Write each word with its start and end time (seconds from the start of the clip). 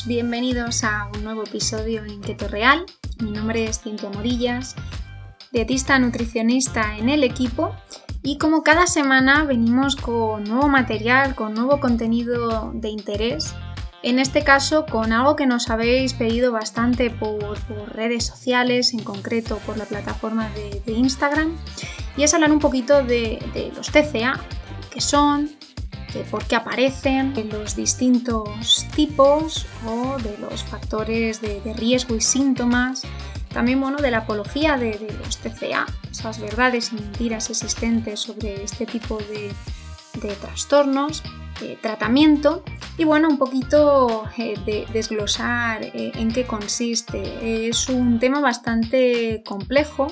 Bienvenidos 0.00 0.84
a 0.84 1.10
un 1.14 1.22
nuevo 1.22 1.44
episodio 1.44 2.02
en 2.02 2.22
Keto 2.22 2.48
Real. 2.48 2.86
Mi 3.20 3.30
nombre 3.30 3.66
es 3.66 3.82
Cintia 3.82 4.08
Morillas, 4.08 4.74
dietista 5.52 5.98
nutricionista 5.98 6.96
en 6.96 7.10
el 7.10 7.22
equipo 7.22 7.76
y 8.22 8.38
como 8.38 8.62
cada 8.62 8.86
semana 8.86 9.44
venimos 9.44 9.96
con 9.96 10.44
nuevo 10.44 10.66
material, 10.68 11.34
con 11.34 11.52
nuevo 11.52 11.78
contenido 11.78 12.72
de 12.74 12.88
interés. 12.88 13.54
En 14.02 14.18
este 14.18 14.42
caso 14.42 14.86
con 14.86 15.12
algo 15.12 15.36
que 15.36 15.46
nos 15.46 15.68
habéis 15.68 16.14
pedido 16.14 16.52
bastante 16.52 17.10
por, 17.10 17.58
redes 17.94 18.24
sociales, 18.24 18.94
en 18.94 19.04
concreto 19.04 19.58
por 19.58 19.76
la 19.76 19.84
plataforma 19.84 20.48
de, 20.86 20.92
Instagram, 20.92 21.54
y 22.16 22.22
es 22.22 22.32
hablar 22.32 22.50
un 22.50 22.60
poquito 22.60 23.02
de, 23.02 23.38
de 23.52 23.70
los 23.76 23.90
TCA, 23.90 24.40
qué 24.90 25.02
son, 25.02 25.50
de 26.12 26.24
por 26.24 26.44
qué 26.44 26.56
aparecen, 26.56 27.34
de 27.34 27.44
los 27.44 27.76
distintos 27.76 28.86
tipos 28.94 29.66
o 29.86 30.16
de 30.18 30.36
los 30.38 30.64
factores 30.64 31.40
de, 31.40 31.60
riesgo 31.76 32.14
y 32.14 32.20
síntomas. 32.20 33.02
También 33.52 33.80
bueno, 33.80 33.98
de 33.98 34.10
la 34.10 34.18
apología 34.18 34.76
de, 34.76 34.98
los 35.22 35.38
TCA, 35.38 35.86
esas 36.10 36.40
verdades 36.40 36.92
y 36.92 36.96
mentiras 36.96 37.50
existentes 37.50 38.20
sobre 38.20 38.62
este 38.62 38.86
tipo 38.86 39.18
de, 39.18 39.52
trastornos, 40.40 41.22
de 41.60 41.76
tratamiento 41.76 42.62
y 42.96 43.04
bueno, 43.04 43.28
un 43.28 43.38
poquito 43.38 44.24
eh, 44.36 44.54
de 44.64 44.86
desglosar 44.92 45.82
eh, 45.82 46.12
en 46.14 46.32
qué 46.32 46.44
consiste. 46.44 47.68
Es 47.68 47.88
un 47.88 48.18
tema 48.18 48.40
bastante 48.40 49.42
complejo 49.44 50.08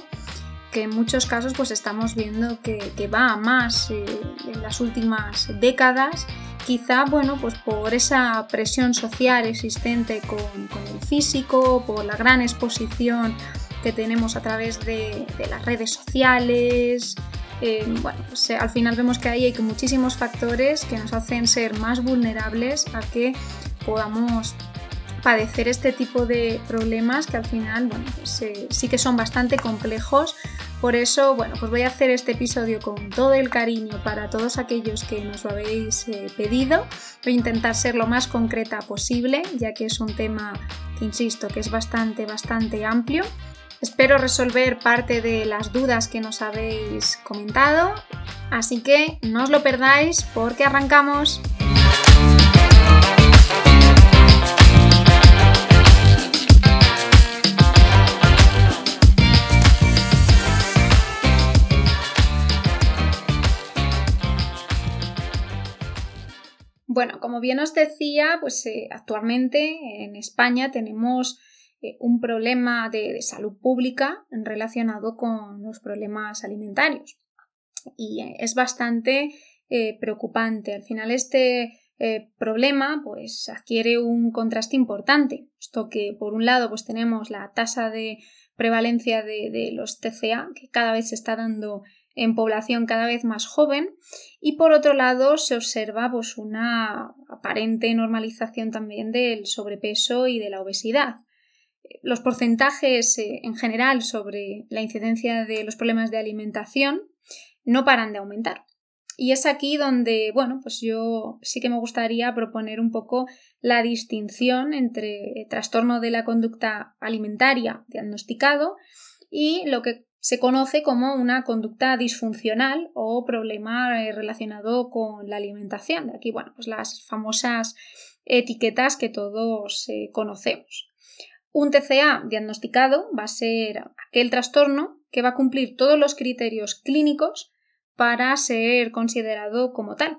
que 0.70 0.82
en 0.82 0.90
muchos 0.90 1.26
casos 1.26 1.52
pues 1.56 1.70
estamos 1.70 2.14
viendo 2.14 2.60
que, 2.62 3.08
va 3.12 3.32
a 3.32 3.36
más 3.36 3.90
eh, 3.90 4.04
en 4.46 4.62
las 4.62 4.80
últimas 4.80 5.48
décadas, 5.60 6.26
quizá 6.66 7.04
bueno 7.04 7.36
pues 7.40 7.54
por 7.54 7.92
esa 7.94 8.46
presión 8.48 8.94
social 8.94 9.46
existente 9.46 10.20
con, 10.26 10.38
el 10.38 11.06
físico, 11.06 11.84
por 11.86 12.04
la 12.04 12.16
gran 12.16 12.40
exposición 12.40 13.34
que 13.82 13.92
tenemos 13.92 14.36
a 14.36 14.42
través 14.42 14.78
de, 14.80 15.26
las 15.48 15.64
redes 15.64 15.94
sociales. 15.94 17.16
Eh, 17.62 17.84
bueno, 18.00 18.18
pues, 18.28 18.48
eh, 18.50 18.56
al 18.56 18.70
final 18.70 18.96
vemos 18.96 19.18
que 19.18 19.28
ahí 19.28 19.44
hay 19.44 19.54
muchísimos 19.60 20.16
factores 20.16 20.84
que 20.84 20.96
nos 20.98 21.12
hacen 21.12 21.46
ser 21.46 21.78
más 21.78 22.02
vulnerables 22.02 22.86
a 22.94 23.00
que 23.00 23.34
podamos 23.84 24.54
padecer 25.22 25.68
este 25.68 25.92
tipo 25.92 26.26
de 26.26 26.60
problemas 26.68 27.26
que 27.26 27.36
al 27.36 27.46
final, 27.46 27.86
bueno, 27.86 28.04
pues, 28.16 28.42
eh, 28.42 28.66
sí 28.70 28.88
que 28.88 28.98
son 28.98 29.16
bastante 29.16 29.56
complejos. 29.56 30.36
Por 30.80 30.96
eso, 30.96 31.34
bueno, 31.34 31.54
pues 31.60 31.70
voy 31.70 31.82
a 31.82 31.88
hacer 31.88 32.10
este 32.10 32.32
episodio 32.32 32.80
con 32.80 33.10
todo 33.10 33.34
el 33.34 33.50
cariño 33.50 34.02
para 34.02 34.30
todos 34.30 34.56
aquellos 34.56 35.04
que 35.04 35.22
nos 35.22 35.44
lo 35.44 35.50
habéis 35.50 36.08
eh, 36.08 36.26
pedido. 36.36 36.86
Voy 37.22 37.34
a 37.34 37.36
intentar 37.36 37.74
ser 37.74 37.94
lo 37.94 38.06
más 38.06 38.26
concreta 38.26 38.78
posible, 38.80 39.42
ya 39.58 39.74
que 39.74 39.86
es 39.86 40.00
un 40.00 40.14
tema 40.14 40.54
que, 40.98 41.04
insisto, 41.04 41.48
que 41.48 41.60
es 41.60 41.70
bastante, 41.70 42.24
bastante 42.24 42.84
amplio. 42.86 43.24
Espero 43.82 44.18
resolver 44.18 44.78
parte 44.78 45.22
de 45.22 45.46
las 45.46 45.72
dudas 45.72 46.08
que 46.08 46.20
nos 46.20 46.42
habéis 46.42 47.18
comentado, 47.24 47.94
así 48.50 48.82
que 48.82 49.18
no 49.22 49.44
os 49.44 49.50
lo 49.50 49.62
perdáis 49.62 50.22
porque 50.34 50.64
arrancamos. 50.64 51.40
Bueno, 66.92 67.20
como 67.20 67.38
bien 67.38 67.60
os 67.60 67.72
decía, 67.72 68.38
pues 68.40 68.66
eh, 68.66 68.88
actualmente 68.90 70.02
en 70.02 70.16
España 70.16 70.72
tenemos 70.72 71.38
eh, 71.82 71.96
un 72.00 72.18
problema 72.18 72.88
de, 72.90 73.22
salud 73.22 73.56
pública 73.60 74.26
relacionado 74.32 75.16
con 75.16 75.62
los 75.62 75.78
problemas 75.78 76.42
alimentarios. 76.42 77.16
Y 77.96 78.22
eh, 78.22 78.34
es 78.40 78.56
bastante 78.56 79.30
preocupante. 80.00 80.74
Al 80.74 80.82
final 80.82 81.12
este 81.12 81.78
problema 82.38 83.02
pues 83.04 83.48
adquiere 83.48 84.00
un 84.00 84.32
contraste 84.32 84.74
importante, 84.74 85.46
puesto 85.54 85.88
que 85.88 86.16
por 86.18 86.34
un 86.34 86.44
lado 86.44 86.68
pues 86.70 86.84
tenemos 86.84 87.30
la 87.30 87.52
tasa 87.54 87.88
de 87.88 88.18
prevalencia 88.56 89.22
de, 89.22 89.50
de 89.52 89.70
los 89.70 90.00
TCA 90.00 90.48
que 90.56 90.68
cada 90.70 90.90
vez 90.90 91.10
se 91.10 91.14
está 91.14 91.36
dando 91.36 91.82
en 92.20 92.34
población 92.34 92.84
cada 92.84 93.06
vez 93.06 93.24
más 93.24 93.46
joven 93.46 93.96
y 94.42 94.56
por 94.56 94.72
otro 94.72 94.92
lado 94.92 95.38
se 95.38 95.56
observa 95.56 96.10
pues, 96.12 96.36
una 96.36 97.14
aparente 97.30 97.92
normalización 97.94 98.70
también 98.70 99.10
del 99.10 99.46
sobrepeso 99.46 100.26
y 100.26 100.38
de 100.38 100.50
la 100.50 100.60
obesidad. 100.60 101.16
Los 102.02 102.20
porcentajes 102.20 103.16
eh, 103.16 103.40
en 103.42 103.56
general 103.56 104.02
sobre 104.02 104.66
la 104.68 104.82
incidencia 104.82 105.46
de 105.46 105.64
los 105.64 105.76
problemas 105.76 106.10
de 106.10 106.18
alimentación 106.18 107.00
no 107.64 107.86
paran 107.86 108.12
de 108.12 108.18
aumentar. 108.18 108.64
Y 109.16 109.32
es 109.32 109.46
aquí 109.46 109.78
donde, 109.78 110.30
bueno, 110.34 110.60
pues 110.62 110.80
yo 110.82 111.38
sí 111.40 111.60
que 111.60 111.70
me 111.70 111.78
gustaría 111.78 112.34
proponer 112.34 112.80
un 112.80 112.90
poco 112.90 113.26
la 113.60 113.82
distinción 113.82 114.74
entre 114.74 115.46
trastorno 115.48 116.00
de 116.00 116.10
la 116.10 116.24
conducta 116.24 116.96
alimentaria 117.00 117.84
diagnosticado 117.88 118.76
y 119.30 119.66
lo 119.66 119.80
que 119.80 120.09
se 120.20 120.38
conoce 120.38 120.82
como 120.82 121.14
una 121.14 121.44
conducta 121.44 121.96
disfuncional 121.96 122.90
o 122.94 123.24
problema 123.24 124.04
eh, 124.04 124.12
relacionado 124.12 124.90
con 124.90 125.28
la 125.28 125.36
alimentación. 125.36 126.10
Aquí, 126.14 126.30
bueno, 126.30 126.52
pues 126.54 126.68
las 126.68 127.06
famosas 127.06 127.74
etiquetas 128.26 128.96
que 128.96 129.08
todos 129.08 129.88
eh, 129.88 130.10
conocemos. 130.12 130.88
Un 131.52 131.70
TCA 131.70 132.22
diagnosticado 132.28 133.08
va 133.18 133.24
a 133.24 133.28
ser 133.28 133.84
aquel 134.08 134.30
trastorno 134.30 135.00
que 135.10 135.22
va 135.22 135.30
a 135.30 135.34
cumplir 135.34 135.76
todos 135.76 135.98
los 135.98 136.14
criterios 136.14 136.74
clínicos 136.74 137.52
para 137.96 138.36
ser 138.36 138.92
considerado 138.92 139.72
como 139.72 139.96
tal. 139.96 140.18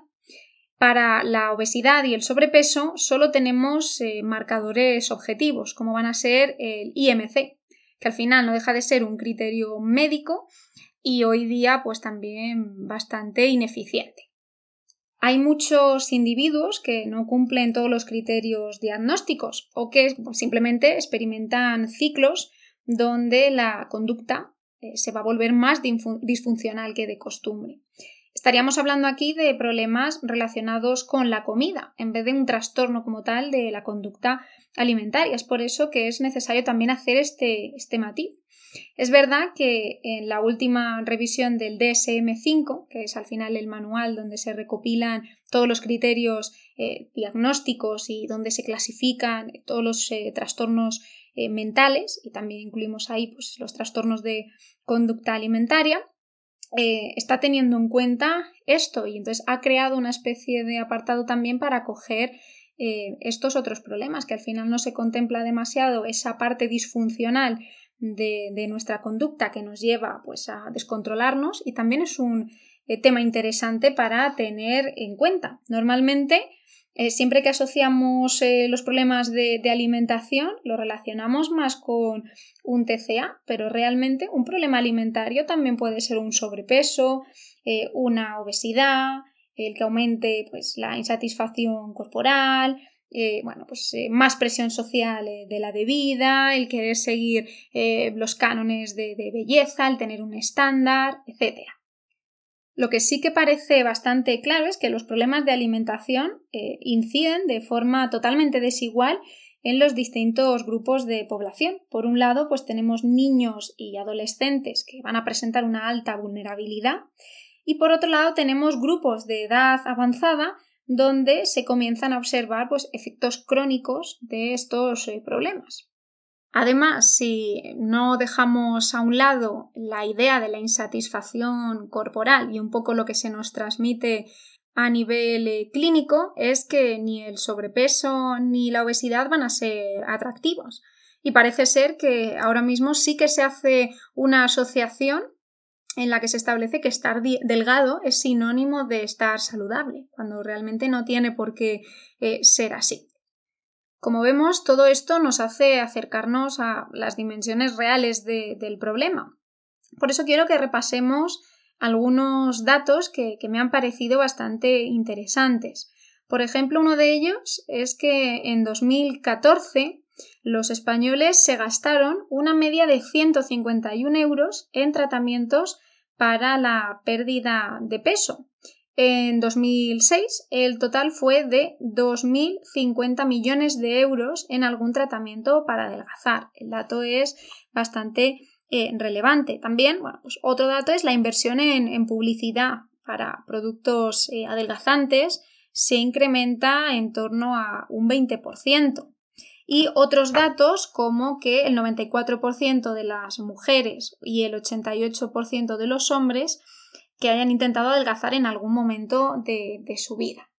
Para 0.78 1.22
la 1.22 1.52
obesidad 1.52 2.02
y 2.04 2.12
el 2.12 2.22
sobrepeso 2.22 2.94
solo 2.96 3.30
tenemos 3.30 4.00
eh, 4.00 4.22
marcadores 4.24 5.12
objetivos, 5.12 5.74
como 5.74 5.92
van 5.92 6.06
a 6.06 6.12
ser 6.12 6.56
el 6.58 6.90
IMC, 6.96 7.56
que 8.02 8.08
al 8.08 8.14
final 8.14 8.44
no 8.44 8.52
deja 8.52 8.72
de 8.72 8.82
ser 8.82 9.04
un 9.04 9.16
criterio 9.16 9.78
médico 9.80 10.48
y 11.02 11.24
hoy 11.24 11.46
día 11.46 11.82
pues 11.84 12.00
también 12.00 12.86
bastante 12.86 13.46
ineficiente. 13.46 14.30
Hay 15.18 15.38
muchos 15.38 16.12
individuos 16.12 16.80
que 16.80 17.06
no 17.06 17.26
cumplen 17.26 17.72
todos 17.72 17.88
los 17.88 18.04
criterios 18.04 18.80
diagnósticos 18.80 19.70
o 19.72 19.88
que 19.88 20.16
simplemente 20.32 20.94
experimentan 20.94 21.88
ciclos 21.88 22.50
donde 22.84 23.52
la 23.52 23.86
conducta 23.88 24.52
eh, 24.80 24.96
se 24.96 25.12
va 25.12 25.20
a 25.20 25.24
volver 25.24 25.52
más 25.52 25.80
disfuncional 25.80 26.92
que 26.94 27.06
de 27.06 27.18
costumbre. 27.18 27.80
Estaríamos 28.42 28.76
hablando 28.76 29.06
aquí 29.06 29.34
de 29.34 29.54
problemas 29.54 30.18
relacionados 30.20 31.04
con 31.04 31.30
la 31.30 31.44
comida, 31.44 31.94
en 31.96 32.12
vez 32.12 32.24
de 32.24 32.32
un 32.32 32.44
trastorno 32.44 33.04
como 33.04 33.22
tal 33.22 33.52
de 33.52 33.70
la 33.70 33.84
conducta 33.84 34.44
alimentaria. 34.74 35.32
Es 35.32 35.44
por 35.44 35.62
eso 35.62 35.90
que 35.90 36.08
es 36.08 36.20
necesario 36.20 36.64
también 36.64 36.90
hacer 36.90 37.18
este, 37.18 37.72
este 37.76 38.00
matiz. 38.00 38.30
Es 38.96 39.10
verdad 39.10 39.50
que 39.54 40.00
en 40.02 40.28
la 40.28 40.40
última 40.40 41.00
revisión 41.04 41.56
del 41.56 41.78
DSM5, 41.78 42.88
que 42.90 43.04
es 43.04 43.16
al 43.16 43.26
final 43.26 43.56
el 43.56 43.68
manual 43.68 44.16
donde 44.16 44.38
se 44.38 44.52
recopilan 44.52 45.22
todos 45.48 45.68
los 45.68 45.80
criterios 45.80 46.52
eh, 46.76 47.10
diagnósticos 47.14 48.10
y 48.10 48.26
donde 48.26 48.50
se 48.50 48.64
clasifican 48.64 49.52
todos 49.66 49.84
los 49.84 50.10
eh, 50.10 50.32
trastornos 50.34 51.00
eh, 51.36 51.48
mentales, 51.48 52.20
y 52.24 52.32
también 52.32 52.62
incluimos 52.62 53.08
ahí 53.08 53.28
pues, 53.28 53.54
los 53.60 53.72
trastornos 53.72 54.24
de 54.24 54.46
conducta 54.84 55.36
alimentaria, 55.36 56.00
eh, 56.76 57.12
está 57.16 57.40
teniendo 57.40 57.76
en 57.76 57.88
cuenta 57.88 58.46
esto 58.66 59.06
y 59.06 59.16
entonces 59.16 59.44
ha 59.46 59.60
creado 59.60 59.96
una 59.96 60.10
especie 60.10 60.64
de 60.64 60.78
apartado 60.78 61.26
también 61.26 61.58
para 61.58 61.84
coger 61.84 62.32
eh, 62.78 63.16
estos 63.20 63.56
otros 63.56 63.80
problemas, 63.80 64.24
que 64.24 64.34
al 64.34 64.40
final 64.40 64.70
no 64.70 64.78
se 64.78 64.92
contempla 64.92 65.44
demasiado 65.44 66.04
esa 66.04 66.38
parte 66.38 66.68
disfuncional 66.68 67.58
de, 67.98 68.66
nuestra 68.68 69.02
conducta 69.02 69.52
que 69.52 69.62
nos 69.62 69.80
lleva 69.80 70.22
pues, 70.24 70.48
a 70.48 70.64
descontrolarnos 70.72 71.62
y 71.64 71.74
también 71.74 72.02
es 72.02 72.18
un 72.18 72.50
eh, 72.88 73.00
tema 73.00 73.20
interesante 73.20 73.92
para 73.92 74.34
tener 74.34 74.94
en 74.96 75.16
cuenta. 75.16 75.60
Normalmente 75.68 76.42
eh, 76.94 77.10
siempre 77.10 77.42
que 77.42 77.48
asociamos 77.48 78.42
eh, 78.42 78.66
los 78.68 78.82
problemas 78.82 79.32
de, 79.32 79.62
alimentación, 79.70 80.50
lo 80.62 80.76
relacionamos 80.76 81.50
más 81.50 81.76
con 81.76 82.24
un 82.64 82.84
TCA, 82.84 83.40
pero 83.46 83.70
realmente 83.70 84.28
un 84.30 84.44
problema 84.44 84.78
alimentario 84.78 85.46
también 85.46 85.76
puede 85.76 86.02
ser 86.02 86.18
un 86.18 86.32
sobrepeso, 86.32 87.22
eh, 87.64 87.88
una 87.94 88.40
obesidad, 88.40 89.20
el 89.56 89.74
que 89.74 89.84
aumente 89.84 90.46
pues, 90.50 90.74
la 90.76 90.98
insatisfacción 90.98 91.94
corporal, 91.94 92.76
bueno, 93.44 93.66
pues 93.68 93.94
más 94.08 94.36
presión 94.36 94.70
social 94.70 95.26
de 95.26 95.60
la 95.60 95.70
debida, 95.70 96.56
el 96.56 96.66
querer 96.66 96.96
seguir 96.96 97.46
los 98.14 98.34
cánones 98.36 98.96
de, 98.96 99.14
de 99.18 99.30
belleza, 99.30 99.86
el 99.86 99.98
tener 99.98 100.22
un 100.22 100.32
estándar, 100.32 101.18
etc. 101.26 101.58
Lo 102.74 102.88
que 102.88 103.00
sí 103.00 103.20
que 103.20 103.30
parece 103.30 103.82
bastante 103.82 104.40
claro 104.40 104.66
es 104.66 104.78
que 104.78 104.90
los 104.90 105.04
problemas 105.04 105.44
de 105.44 105.52
alimentación 105.52 106.42
eh, 106.52 106.78
inciden 106.80 107.46
de 107.46 107.60
forma 107.60 108.08
totalmente 108.10 108.60
desigual 108.60 109.18
en 109.62 109.78
los 109.78 109.94
distintos 109.94 110.64
grupos 110.64 111.06
de 111.06 111.24
población. 111.28 111.76
Por 111.90 112.06
un 112.06 112.18
lado, 112.18 112.48
pues 112.48 112.64
tenemos 112.64 113.04
niños 113.04 113.74
y 113.76 113.96
adolescentes 113.96 114.84
que 114.86 115.02
van 115.02 115.16
a 115.16 115.24
presentar 115.24 115.64
una 115.64 115.88
alta 115.88 116.16
vulnerabilidad 116.16 117.00
y 117.64 117.76
por 117.76 117.92
otro 117.92 118.10
lado 118.10 118.34
tenemos 118.34 118.80
grupos 118.80 119.26
de 119.26 119.44
edad 119.44 119.80
avanzada 119.84 120.56
donde 120.86 121.46
se 121.46 121.64
comienzan 121.64 122.12
a 122.12 122.18
observar 122.18 122.68
pues, 122.68 122.88
efectos 122.92 123.44
crónicos 123.46 124.18
de 124.20 124.52
estos 124.52 125.06
eh, 125.08 125.22
problemas. 125.24 125.91
Además, 126.52 127.14
si 127.14 127.62
no 127.78 128.18
dejamos 128.18 128.94
a 128.94 129.00
un 129.00 129.16
lado 129.16 129.70
la 129.74 130.04
idea 130.04 130.38
de 130.38 130.48
la 130.48 130.58
insatisfacción 130.58 131.88
corporal 131.88 132.54
y 132.54 132.60
un 132.60 132.70
poco 132.70 132.92
lo 132.92 133.06
que 133.06 133.14
se 133.14 133.30
nos 133.30 133.52
transmite 133.52 134.26
a 134.74 134.90
nivel 134.90 135.48
eh, 135.48 135.70
clínico, 135.72 136.32
es 136.36 136.66
que 136.66 136.98
ni 136.98 137.22
el 137.22 137.38
sobrepeso 137.38 138.38
ni 138.38 138.70
la 138.70 138.84
obesidad 138.84 139.30
van 139.30 139.42
a 139.42 139.48
ser 139.48 140.04
atractivos. 140.06 140.82
Y 141.22 141.32
parece 141.32 141.66
ser 141.66 141.96
que 141.96 142.36
ahora 142.38 142.62
mismo 142.62 142.94
sí 142.94 143.16
que 143.16 143.28
se 143.28 143.42
hace 143.42 143.90
una 144.14 144.44
asociación 144.44 145.22
en 145.96 146.10
la 146.10 146.20
que 146.20 146.28
se 146.28 146.36
establece 146.36 146.80
que 146.80 146.88
estar 146.88 147.22
delgado 147.22 148.00
es 148.02 148.20
sinónimo 148.20 148.84
de 148.84 149.04
estar 149.04 149.40
saludable, 149.40 150.06
cuando 150.10 150.42
realmente 150.42 150.88
no 150.88 151.04
tiene 151.04 151.32
por 151.32 151.54
qué 151.54 151.82
eh, 152.20 152.40
ser 152.42 152.72
así. 152.72 153.11
Como 154.02 154.20
vemos, 154.20 154.64
todo 154.64 154.86
esto 154.86 155.20
nos 155.20 155.38
hace 155.38 155.78
acercarnos 155.78 156.58
a 156.58 156.88
las 156.92 157.14
dimensiones 157.14 157.76
reales 157.76 158.24
del 158.24 158.76
problema. 158.80 159.38
Por 159.96 160.10
eso 160.10 160.24
quiero 160.24 160.46
que 160.46 160.58
repasemos 160.58 161.40
algunos 161.78 162.64
datos 162.64 163.08
que, 163.10 163.38
me 163.48 163.60
han 163.60 163.70
parecido 163.70 164.18
bastante 164.18 164.82
interesantes. 164.82 165.92
Por 166.26 166.42
ejemplo, 166.42 166.80
uno 166.80 166.96
de 166.96 167.12
ellos 167.12 167.64
es 167.68 167.96
que 167.96 168.50
en 168.50 168.64
2014 168.64 170.02
los 170.42 170.70
españoles 170.70 171.44
se 171.44 171.56
gastaron 171.56 172.26
una 172.28 172.54
media 172.54 172.86
de 172.86 173.00
151 173.00 174.18
euros 174.18 174.68
en 174.72 174.90
tratamientos 174.90 175.78
para 176.16 176.58
la 176.58 177.02
pérdida 177.04 177.78
de 177.80 178.00
peso, 178.00 178.48
en 178.96 179.40
2006 179.40 180.48
el 180.50 180.78
total 180.78 181.12
fue 181.12 181.44
de 181.44 181.76
2.050 181.80 183.26
millones 183.26 183.78
de 183.78 184.00
euros 184.00 184.46
en 184.48 184.64
algún 184.64 184.92
tratamiento 184.92 185.64
para 185.66 185.86
adelgazar. 185.86 186.48
El 186.54 186.70
dato 186.70 187.02
es 187.02 187.36
bastante 187.72 188.40
eh, 188.70 188.90
relevante. 188.98 189.58
También, 189.58 190.00
bueno, 190.00 190.18
pues 190.22 190.38
otro 190.42 190.66
dato 190.66 190.92
es 190.92 191.04
la 191.04 191.12
inversión 191.12 191.60
en, 191.60 192.06
publicidad 192.06 192.82
para 193.04 193.44
productos 193.46 194.30
eh, 194.30 194.46
adelgazantes 194.46 195.42
se 195.72 195.96
incrementa 195.96 196.94
en 196.94 197.12
torno 197.12 197.56
a 197.56 197.86
un 197.88 198.08
20%. 198.08 199.08
Y 199.66 199.88
otros 199.94 200.32
datos 200.32 200.86
como 200.86 201.38
que 201.40 201.62
el 201.66 201.76
94% 201.76 202.92
de 202.92 203.04
las 203.04 203.38
mujeres 203.38 204.18
y 204.20 204.42
el 204.42 204.54
88% 204.54 205.76
de 205.76 205.86
los 205.86 206.10
hombres 206.10 206.60
que 207.22 207.30
hayan 207.30 207.52
intentado 207.52 207.90
adelgazar 207.90 208.34
en 208.34 208.46
algún 208.46 208.74
momento 208.74 209.36
de, 209.44 209.84
su 209.96 210.16
vida. 210.16 210.50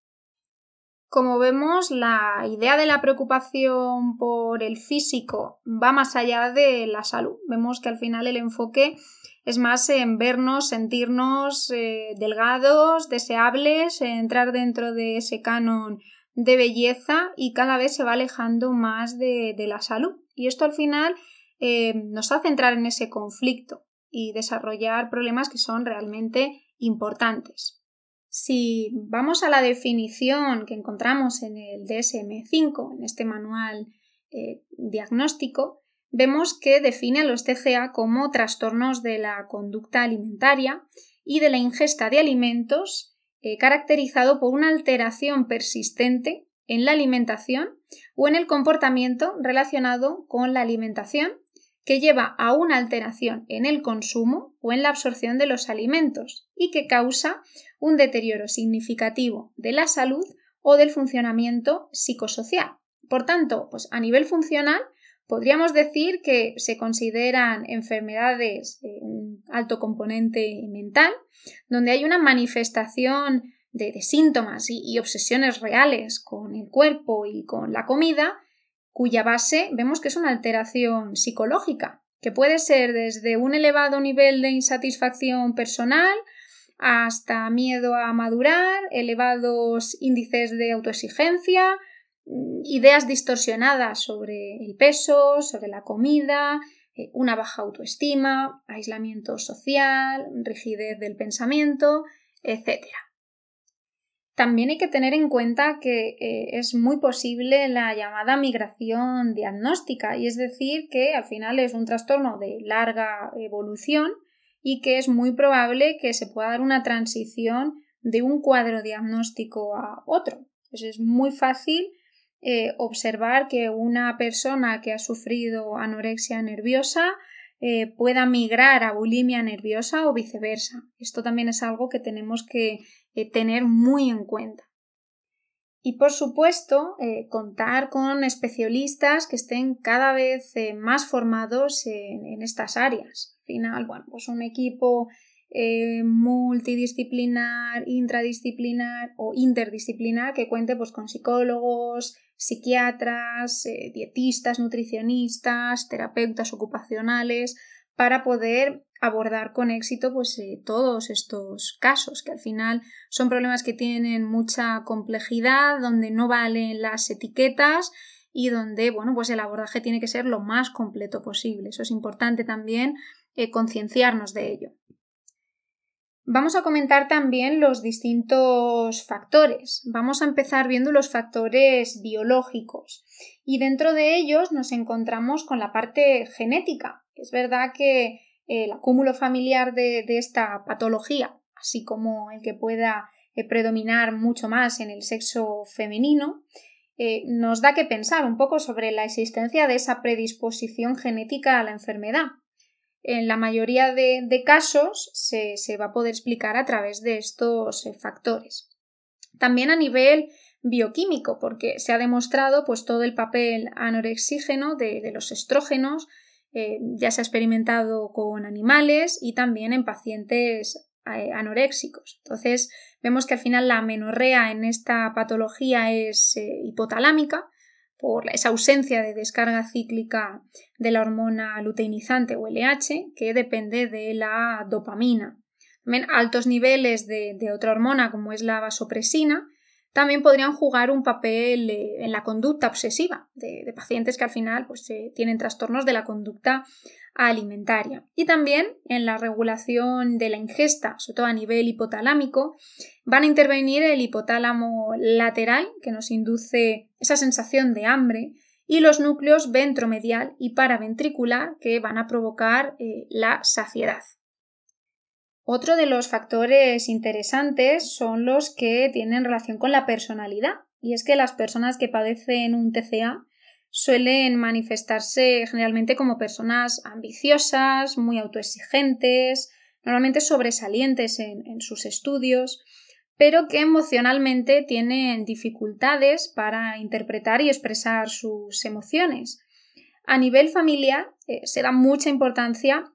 Como 1.10 1.38
vemos, 1.38 1.92
la 1.92 2.48
idea 2.50 2.78
de 2.78 2.86
la 2.86 3.02
preocupación 3.02 4.18
por 4.18 4.64
el 4.64 4.78
físico 4.78 5.60
va 5.68 5.92
más 5.92 6.16
allá 6.16 6.52
de 6.52 6.88
la 6.88 7.04
salud. 7.04 7.36
Vemos 7.50 7.82
que 7.82 7.90
al 7.90 7.98
final 7.98 8.28
el 8.28 8.38
enfoque 8.38 8.96
es 9.44 9.58
más 9.58 9.90
en 9.90 10.18
vernos, 10.18 10.70
sentirnos 10.70 11.70
eh, 11.70 12.16
delgados, 12.18 13.10
deseables, 13.10 14.02
entrar 14.02 14.54
dentro 14.54 14.94
de 14.94 15.18
ese 15.18 15.42
canon 15.42 16.00
de 16.34 16.56
belleza 16.56 17.34
y 17.36 17.52
cada 17.52 17.78
vez 17.78 17.94
se 17.94 18.06
va 18.06 18.14
alejando 18.14 18.72
más 18.72 19.20
de, 19.20 19.54
la 19.68 19.82
salud. 19.82 20.14
Y 20.34 20.48
esto 20.48 20.64
al 20.64 20.72
final 20.72 21.14
eh, 21.60 21.94
nos 21.94 22.32
hace 22.32 22.48
entrar 22.48 22.72
en 22.72 22.86
ese 22.86 23.10
conflicto 23.10 23.84
y 24.14 24.32
desarrollar 24.32 25.10
problemas 25.10 25.50
que 25.50 25.58
son 25.58 25.86
realmente 25.86 26.62
importantes. 26.78 27.82
Si 28.30 28.92
vamos 28.94 29.42
a 29.42 29.50
la 29.50 29.62
definición 29.62 30.66
que 30.68 30.76
encontramos 30.76 31.42
en 31.42 31.58
el 31.58 31.82
DSM5, 31.86 32.98
en 32.98 33.04
este 33.04 33.26
manual 33.26 33.88
eh, 34.30 34.62
diagnóstico, 34.78 35.82
vemos 36.12 36.58
que 36.58 36.80
define 36.80 37.22
a 37.22 37.24
los 37.24 37.44
TCA 37.44 37.92
como 37.92 38.30
trastornos 38.30 39.02
de 39.02 39.18
la 39.18 39.48
conducta 39.48 40.04
alimentaria 40.04 40.84
y 41.26 41.40
de 41.40 41.50
la 41.50 41.58
ingesta 41.58 42.12
de 42.12 42.20
alimentos 42.20 43.18
eh, 43.42 43.58
caracterizado 43.58 44.40
por 44.40 44.54
una 44.54 44.70
alteración 44.70 45.48
persistente 45.48 46.48
en 46.68 46.86
la 46.86 46.92
alimentación 46.92 47.80
o 48.16 48.28
en 48.28 48.36
el 48.36 48.46
comportamiento 48.46 49.34
relacionado 49.42 50.28
con 50.28 50.54
la 50.54 50.62
alimentación 50.62 51.43
que 51.86 52.00
lleva 52.00 52.36
a 52.38 52.54
una 52.54 52.78
alteración 52.78 53.46
en 53.50 53.66
el 53.66 53.82
consumo 53.82 54.56
o 54.62 54.72
en 54.72 54.82
la 54.82 54.90
absorción 54.90 55.38
de 55.38 55.48
los 55.48 55.70
alimentos 55.70 56.48
y 56.56 56.72
que 56.72 56.88
causa 56.88 57.42
un 57.80 57.98
deterioro 57.98 58.48
significativo 58.48 59.54
de 59.58 59.74
la 59.74 59.88
salud 59.88 60.26
o 60.62 60.78
del 60.78 60.90
funcionamiento 60.90 61.90
psicosocial. 61.92 62.78
Por 63.10 63.26
tanto, 63.26 63.68
pues 63.70 63.88
a 63.92 64.00
nivel 64.00 64.26
funcional 64.26 64.82
podríamos 65.28 65.74
decir 65.74 66.22
que 66.24 66.54
se 66.58 66.78
consideran 66.78 67.70
enfermedades 67.70 68.80
de 68.82 69.00
un 69.02 69.44
alto 69.50 69.80
componente 69.80 70.62
mental, 70.70 71.12
donde 71.68 71.92
hay 71.92 72.06
una 72.06 72.18
manifestación 72.18 73.54
de, 73.72 74.02
síntomas 74.02 74.68
y 74.70 74.98
obsesiones 75.00 75.60
reales 75.60 76.24
con 76.24 76.56
el 76.56 76.70
cuerpo 76.70 77.26
y 77.26 77.44
con 77.46 77.74
la 77.74 77.86
comida 77.86 78.38
cuya 78.94 79.24
base 79.24 79.70
vemos 79.74 80.00
que 80.00 80.08
es 80.08 80.16
una 80.16 80.30
alteración 80.30 81.16
psicológica, 81.16 82.02
que 82.22 82.32
puede 82.32 82.60
ser 82.60 82.94
desde 82.94 83.36
un 83.38 83.54
elevado 83.54 84.00
nivel 84.00 84.42
de 84.42 84.52
insatisfacción 84.52 85.56
personal 85.56 86.16
hasta 86.78 87.50
miedo 87.50 87.96
a 87.96 88.14
madurar, 88.14 88.84
elevados 88.92 89.98
índices 90.00 90.52
de 90.52 90.72
autoexigencia, 90.72 91.78
mm, 92.26 92.62
ideas 92.66 93.08
distorsionadas 93.08 94.02
sobre 94.02 94.58
el 94.58 94.76
peso, 94.76 95.42
sobre 95.42 95.68
la 95.68 95.82
comida, 95.82 96.60
eh, 96.96 97.10
una 97.14 97.36
baja 97.36 97.62
autoestima, 97.62 98.64
aislamiento 98.68 99.38
social, 99.38 100.28
rigidez 100.44 101.00
del 101.00 101.16
pensamiento, 101.16 102.04
etc. 102.44 102.86
También 104.36 104.72
hay 104.72 104.78
que 104.80 104.88
tener 104.88 105.14
en 105.14 105.30
cuenta 105.30 105.78
que 105.80 106.16
eh, 106.20 106.58
es 106.58 106.74
muy 106.74 107.00
posible 107.00 107.68
la 107.68 107.96
llamada 107.96 108.36
migración 108.36 109.36
diagnóstica, 109.36 110.18
y 110.18 110.26
es 110.26 110.38
decir, 110.38 110.88
que 110.90 111.14
al 111.14 111.26
final 111.26 111.60
es 111.60 111.74
un 111.74 111.86
trastorno 111.86 112.40
de 112.40 112.58
larga 112.62 113.32
evolución 113.38 114.12
y 114.64 114.82
que 114.82 114.98
es 114.98 115.08
muy 115.08 115.34
probable 115.36 115.98
que 116.02 116.14
se 116.14 116.26
pueda 116.26 116.50
dar 116.50 116.62
una 116.62 116.82
transición 116.82 117.76
de 118.02 118.22
un 118.22 118.42
cuadro 118.42 118.82
diagnóstico 118.82 119.76
a 119.76 120.04
otro. 120.08 120.46
es 120.72 121.00
muy 121.00 121.32
fácil 121.32 121.92
eh, 122.42 122.74
observar 122.78 123.48
que 123.48 123.70
una 123.70 124.18
persona 124.18 124.82
que 124.82 124.94
ha 124.94 125.00
sufrido 125.00 125.78
anorexia 125.78 126.42
nerviosa 126.42 127.14
eh, 127.62 127.88
pueda 127.96 128.26
migrar 128.26 128.84
a 128.84 128.92
bulimia 128.92 129.42
nerviosa 129.44 130.10
o 130.10 130.14
viceversa. 130.14 130.84
Esto 130.98 131.24
también 131.24 131.48
es 131.48 131.64
algo 131.64 131.88
que 131.88 132.00
tenemos 132.00 132.46
que 132.46 132.80
eh, 133.16 133.30
tener 133.30 133.66
muy 133.66 134.10
en 134.10 134.26
cuenta. 134.26 134.64
Y 135.82 135.98
por 135.98 136.12
supuesto, 136.12 136.96
eh, 137.00 137.28
contar 137.30 137.90
con 137.90 138.24
especialistas 138.24 139.28
que 139.28 139.36
estén 139.36 139.76
cada 139.76 140.14
vez 140.14 140.56
eh, 140.56 140.74
más 140.74 141.06
formados 141.08 141.86
en, 141.86 142.42
estas 142.42 142.78
áreas. 142.78 143.38
Al 143.42 143.46
final, 143.46 143.86
bueno, 143.86 144.06
pues 144.10 144.28
un 144.28 144.42
equipo 144.42 145.10
multidisciplinar, 146.04 147.84
intradisciplinar 147.86 149.12
o 149.18 149.34
interdisciplinar 149.36 150.34
que 150.34 150.50
cuente 150.50 150.76
pues, 150.76 150.92
con 150.92 151.08
psicólogos, 151.08 152.18
psiquiatras, 152.38 153.62
dietistas, 153.94 154.58
nutricionistas, 154.58 155.88
terapeutas 155.90 156.54
ocupacionales, 156.54 157.56
para 157.96 158.24
poder 158.24 158.86
abordar 159.02 159.52
con 159.52 159.70
éxito 159.70 160.14
pues, 160.14 160.40
eh, 160.40 160.62
todos 160.66 161.10
estos 161.10 161.78
casos, 161.82 162.24
que 162.24 162.32
al 162.32 162.40
final 162.40 162.82
son 163.10 163.28
problemas 163.30 163.64
que 163.64 163.74
tienen 163.74 164.24
mucha 164.24 164.84
complejidad, 164.86 165.80
donde 165.82 166.10
no 166.10 166.28
valen 166.28 166.82
las 166.82 167.10
etiquetas 167.10 167.92
y 168.32 168.50
donde 168.50 168.92
bueno, 168.92 169.14
pues 169.14 169.30
el 169.30 169.40
abordaje 169.40 169.82
tiene 169.82 170.00
que 170.00 170.08
ser 170.08 170.26
lo 170.26 170.40
más 170.40 170.70
completo 170.70 171.22
posible. 171.22 171.70
Eso 171.70 171.82
es 171.82 171.92
importante 171.92 172.44
también 172.44 172.96
eh, 173.36 173.52
concienciarnos 173.52 174.34
de 174.34 174.52
ello. 174.54 174.70
Vamos 176.26 176.56
a 176.56 176.64
comentar 176.64 177.10
también 177.10 177.60
los 177.60 177.82
distintos 177.82 179.06
factores. 179.06 179.82
Vamos 179.92 180.22
a 180.22 180.26
empezar 180.26 180.70
viendo 180.70 180.94
los 180.94 181.10
factores 181.12 182.02
biológicos 182.02 183.04
y 183.44 183.60
dentro 183.60 183.92
de 183.92 184.16
ellos 184.16 184.54
nos 184.54 184.72
encontramos 184.72 185.44
con 185.44 185.60
la 185.60 185.74
parte 185.74 186.26
genética. 186.28 187.03
Es 187.16 187.32
verdad 187.32 187.72
que 187.76 188.20
el 188.48 188.72
acúmulo 188.72 189.14
familiar 189.14 189.74
de, 189.74 190.06
esta 190.08 190.64
patología 190.66 191.40
así 191.64 191.86
como 191.86 192.30
el 192.32 192.42
que 192.42 192.54
pueda 192.54 193.10
eh, 193.36 193.48
predominar 193.48 194.12
mucho 194.12 194.50
más 194.50 194.82
en 194.82 194.92
el 194.92 195.02
sexo 195.02 195.64
femenino, 195.66 196.44
eh, 196.98 197.24
nos 197.26 197.62
da 197.62 197.74
que 197.74 197.86
pensar 197.86 198.26
un 198.26 198.38
poco 198.38 198.60
sobre 198.60 198.92
la 198.92 199.06
existencia 199.06 199.66
de 199.68 199.76
esa 199.76 200.02
predisposición 200.02 200.96
genética 200.96 201.60
a 201.60 201.64
la 201.64 201.72
enfermedad. 201.72 202.26
En 203.02 203.28
la 203.28 203.38
mayoría 203.38 203.94
de, 203.94 204.44
casos 204.46 205.10
se, 205.14 205.78
va 205.78 205.86
a 205.86 205.94
poder 205.94 206.12
explicar 206.12 206.56
a 206.58 206.66
través 206.66 207.02
de 207.02 207.18
estos 207.18 207.86
eh, 207.86 207.94
factores. 207.94 208.70
También 209.40 209.72
a 209.72 209.76
nivel 209.76 210.30
bioquímico, 210.62 211.40
porque 211.40 211.80
se 211.80 211.92
ha 211.92 211.98
demostrado 211.98 212.64
pues, 212.66 212.86
todo 212.86 213.04
el 213.04 213.16
papel 213.16 213.70
anorexígeno 213.76 214.76
de, 214.76 215.12
los 215.14 215.32
estrógenos, 215.32 216.08
ya 216.54 217.12
se 217.12 217.22
ha 217.22 217.24
experimentado 217.24 218.12
con 218.14 218.46
animales 218.46 219.20
y 219.22 219.34
también 219.34 219.74
en 219.74 219.86
pacientes 219.86 220.90
anoréxicos. 221.04 222.22
Entonces, 222.24 222.70
Vemos 223.04 223.26
que 223.26 223.34
al 223.34 223.40
final 223.42 223.68
la 223.68 223.80
amenorrea 223.80 224.52
en 224.52 224.64
esta 224.64 225.12
patología 225.14 225.92
es 225.92 226.38
eh, 226.38 226.62
hipotalámica 226.64 227.46
por 227.98 228.30
esa 228.32 228.50
ausencia 228.50 229.02
de 229.02 229.14
descarga 229.14 229.70
cíclica 229.70 230.42
de 230.80 230.92
la 230.92 231.02
hormona 231.02 231.62
luteinizante 231.62 232.38
o 232.38 232.48
LH 232.48 233.12
que 233.16 233.34
depende 233.34 233.88
de 233.88 234.14
la 234.14 234.66
dopamina. 234.70 235.38
También 235.84 236.08
altos 236.10 236.48
niveles 236.48 237.06
de, 237.06 237.38
otra 237.54 237.74
hormona 237.74 238.10
como 238.10 238.32
es 238.32 238.42
la 238.42 238.62
vasopresina 238.62 239.50
también 239.94 240.24
podrían 240.24 240.54
jugar 240.54 240.90
un 240.90 241.04
papel 241.04 241.70
eh, 241.70 242.04
en 242.04 242.12
la 242.12 242.24
conducta 242.24 242.68
obsesiva 242.68 243.30
de, 243.36 243.72
pacientes 243.76 244.18
que 244.18 244.24
al 244.24 244.32
final 244.32 244.66
pues, 244.66 244.90
eh, 244.90 245.12
tienen 245.16 245.38
trastornos 245.38 245.86
de 245.86 245.94
la 245.94 246.04
conducta 246.04 246.66
alimentaria. 247.16 248.04
Y 248.16 248.26
también 248.26 248.66
en 248.86 249.06
la 249.06 249.18
regulación 249.18 250.18
de 250.18 250.30
la 250.30 250.38
ingesta, 250.38 250.96
sobre 250.98 251.16
todo 251.16 251.26
a 251.28 251.34
nivel 251.34 251.68
hipotalámico, 251.68 252.58
van 253.06 253.24
a 253.24 253.28
intervenir 253.28 253.84
el 253.84 254.02
hipotálamo 254.02 254.94
lateral, 254.98 255.68
que 255.84 255.92
nos 255.92 256.10
induce 256.10 256.90
esa 257.00 257.16
sensación 257.16 257.76
de 257.76 257.86
hambre, 257.86 258.34
y 258.66 258.80
los 258.80 259.00
núcleos 259.00 259.52
ventromedial 259.52 260.36
y 260.40 260.56
paraventricular, 260.56 261.56
que 261.60 261.80
van 261.80 262.00
a 262.00 262.08
provocar 262.08 262.76
eh, 262.80 263.06
la 263.10 263.42
saciedad. 263.44 264.02
Otro 265.46 265.76
de 265.76 265.88
los 265.88 266.08
factores 266.08 266.88
interesantes 266.88 267.94
son 267.94 268.24
los 268.24 268.56
que 268.56 268.90
tienen 268.94 269.26
relación 269.26 269.58
con 269.58 269.72
la 269.72 269.86
personalidad, 269.86 270.54
y 270.80 270.94
es 270.94 271.04
que 271.04 271.18
las 271.18 271.34
personas 271.34 271.78
que 271.78 271.90
padecen 271.90 272.56
un 272.56 272.72
TCA 272.72 273.26
suelen 273.70 274.38
manifestarse 274.38 275.46
generalmente 275.50 275.96
como 275.96 276.18
personas 276.18 276.82
ambiciosas, 276.86 277.98
muy 277.98 278.20
autoexigentes, 278.20 279.52
normalmente 279.84 280.22
sobresalientes 280.22 281.20
en, 281.20 281.60
sus 281.60 281.86
estudios, 281.86 282.64
pero 283.18 283.48
que 283.48 283.60
emocionalmente 283.60 284.64
tienen 284.66 285.26
dificultades 285.26 286.32
para 286.34 286.78
interpretar 286.78 287.42
y 287.42 287.50
expresar 287.50 288.10
sus 288.10 288.64
emociones. 288.64 289.44
A 290.06 290.18
nivel 290.18 290.50
familiar 290.50 291.08
eh, 291.28 291.42
se 291.46 291.62
da 291.62 291.72
mucha 291.72 292.10
importancia 292.10 292.93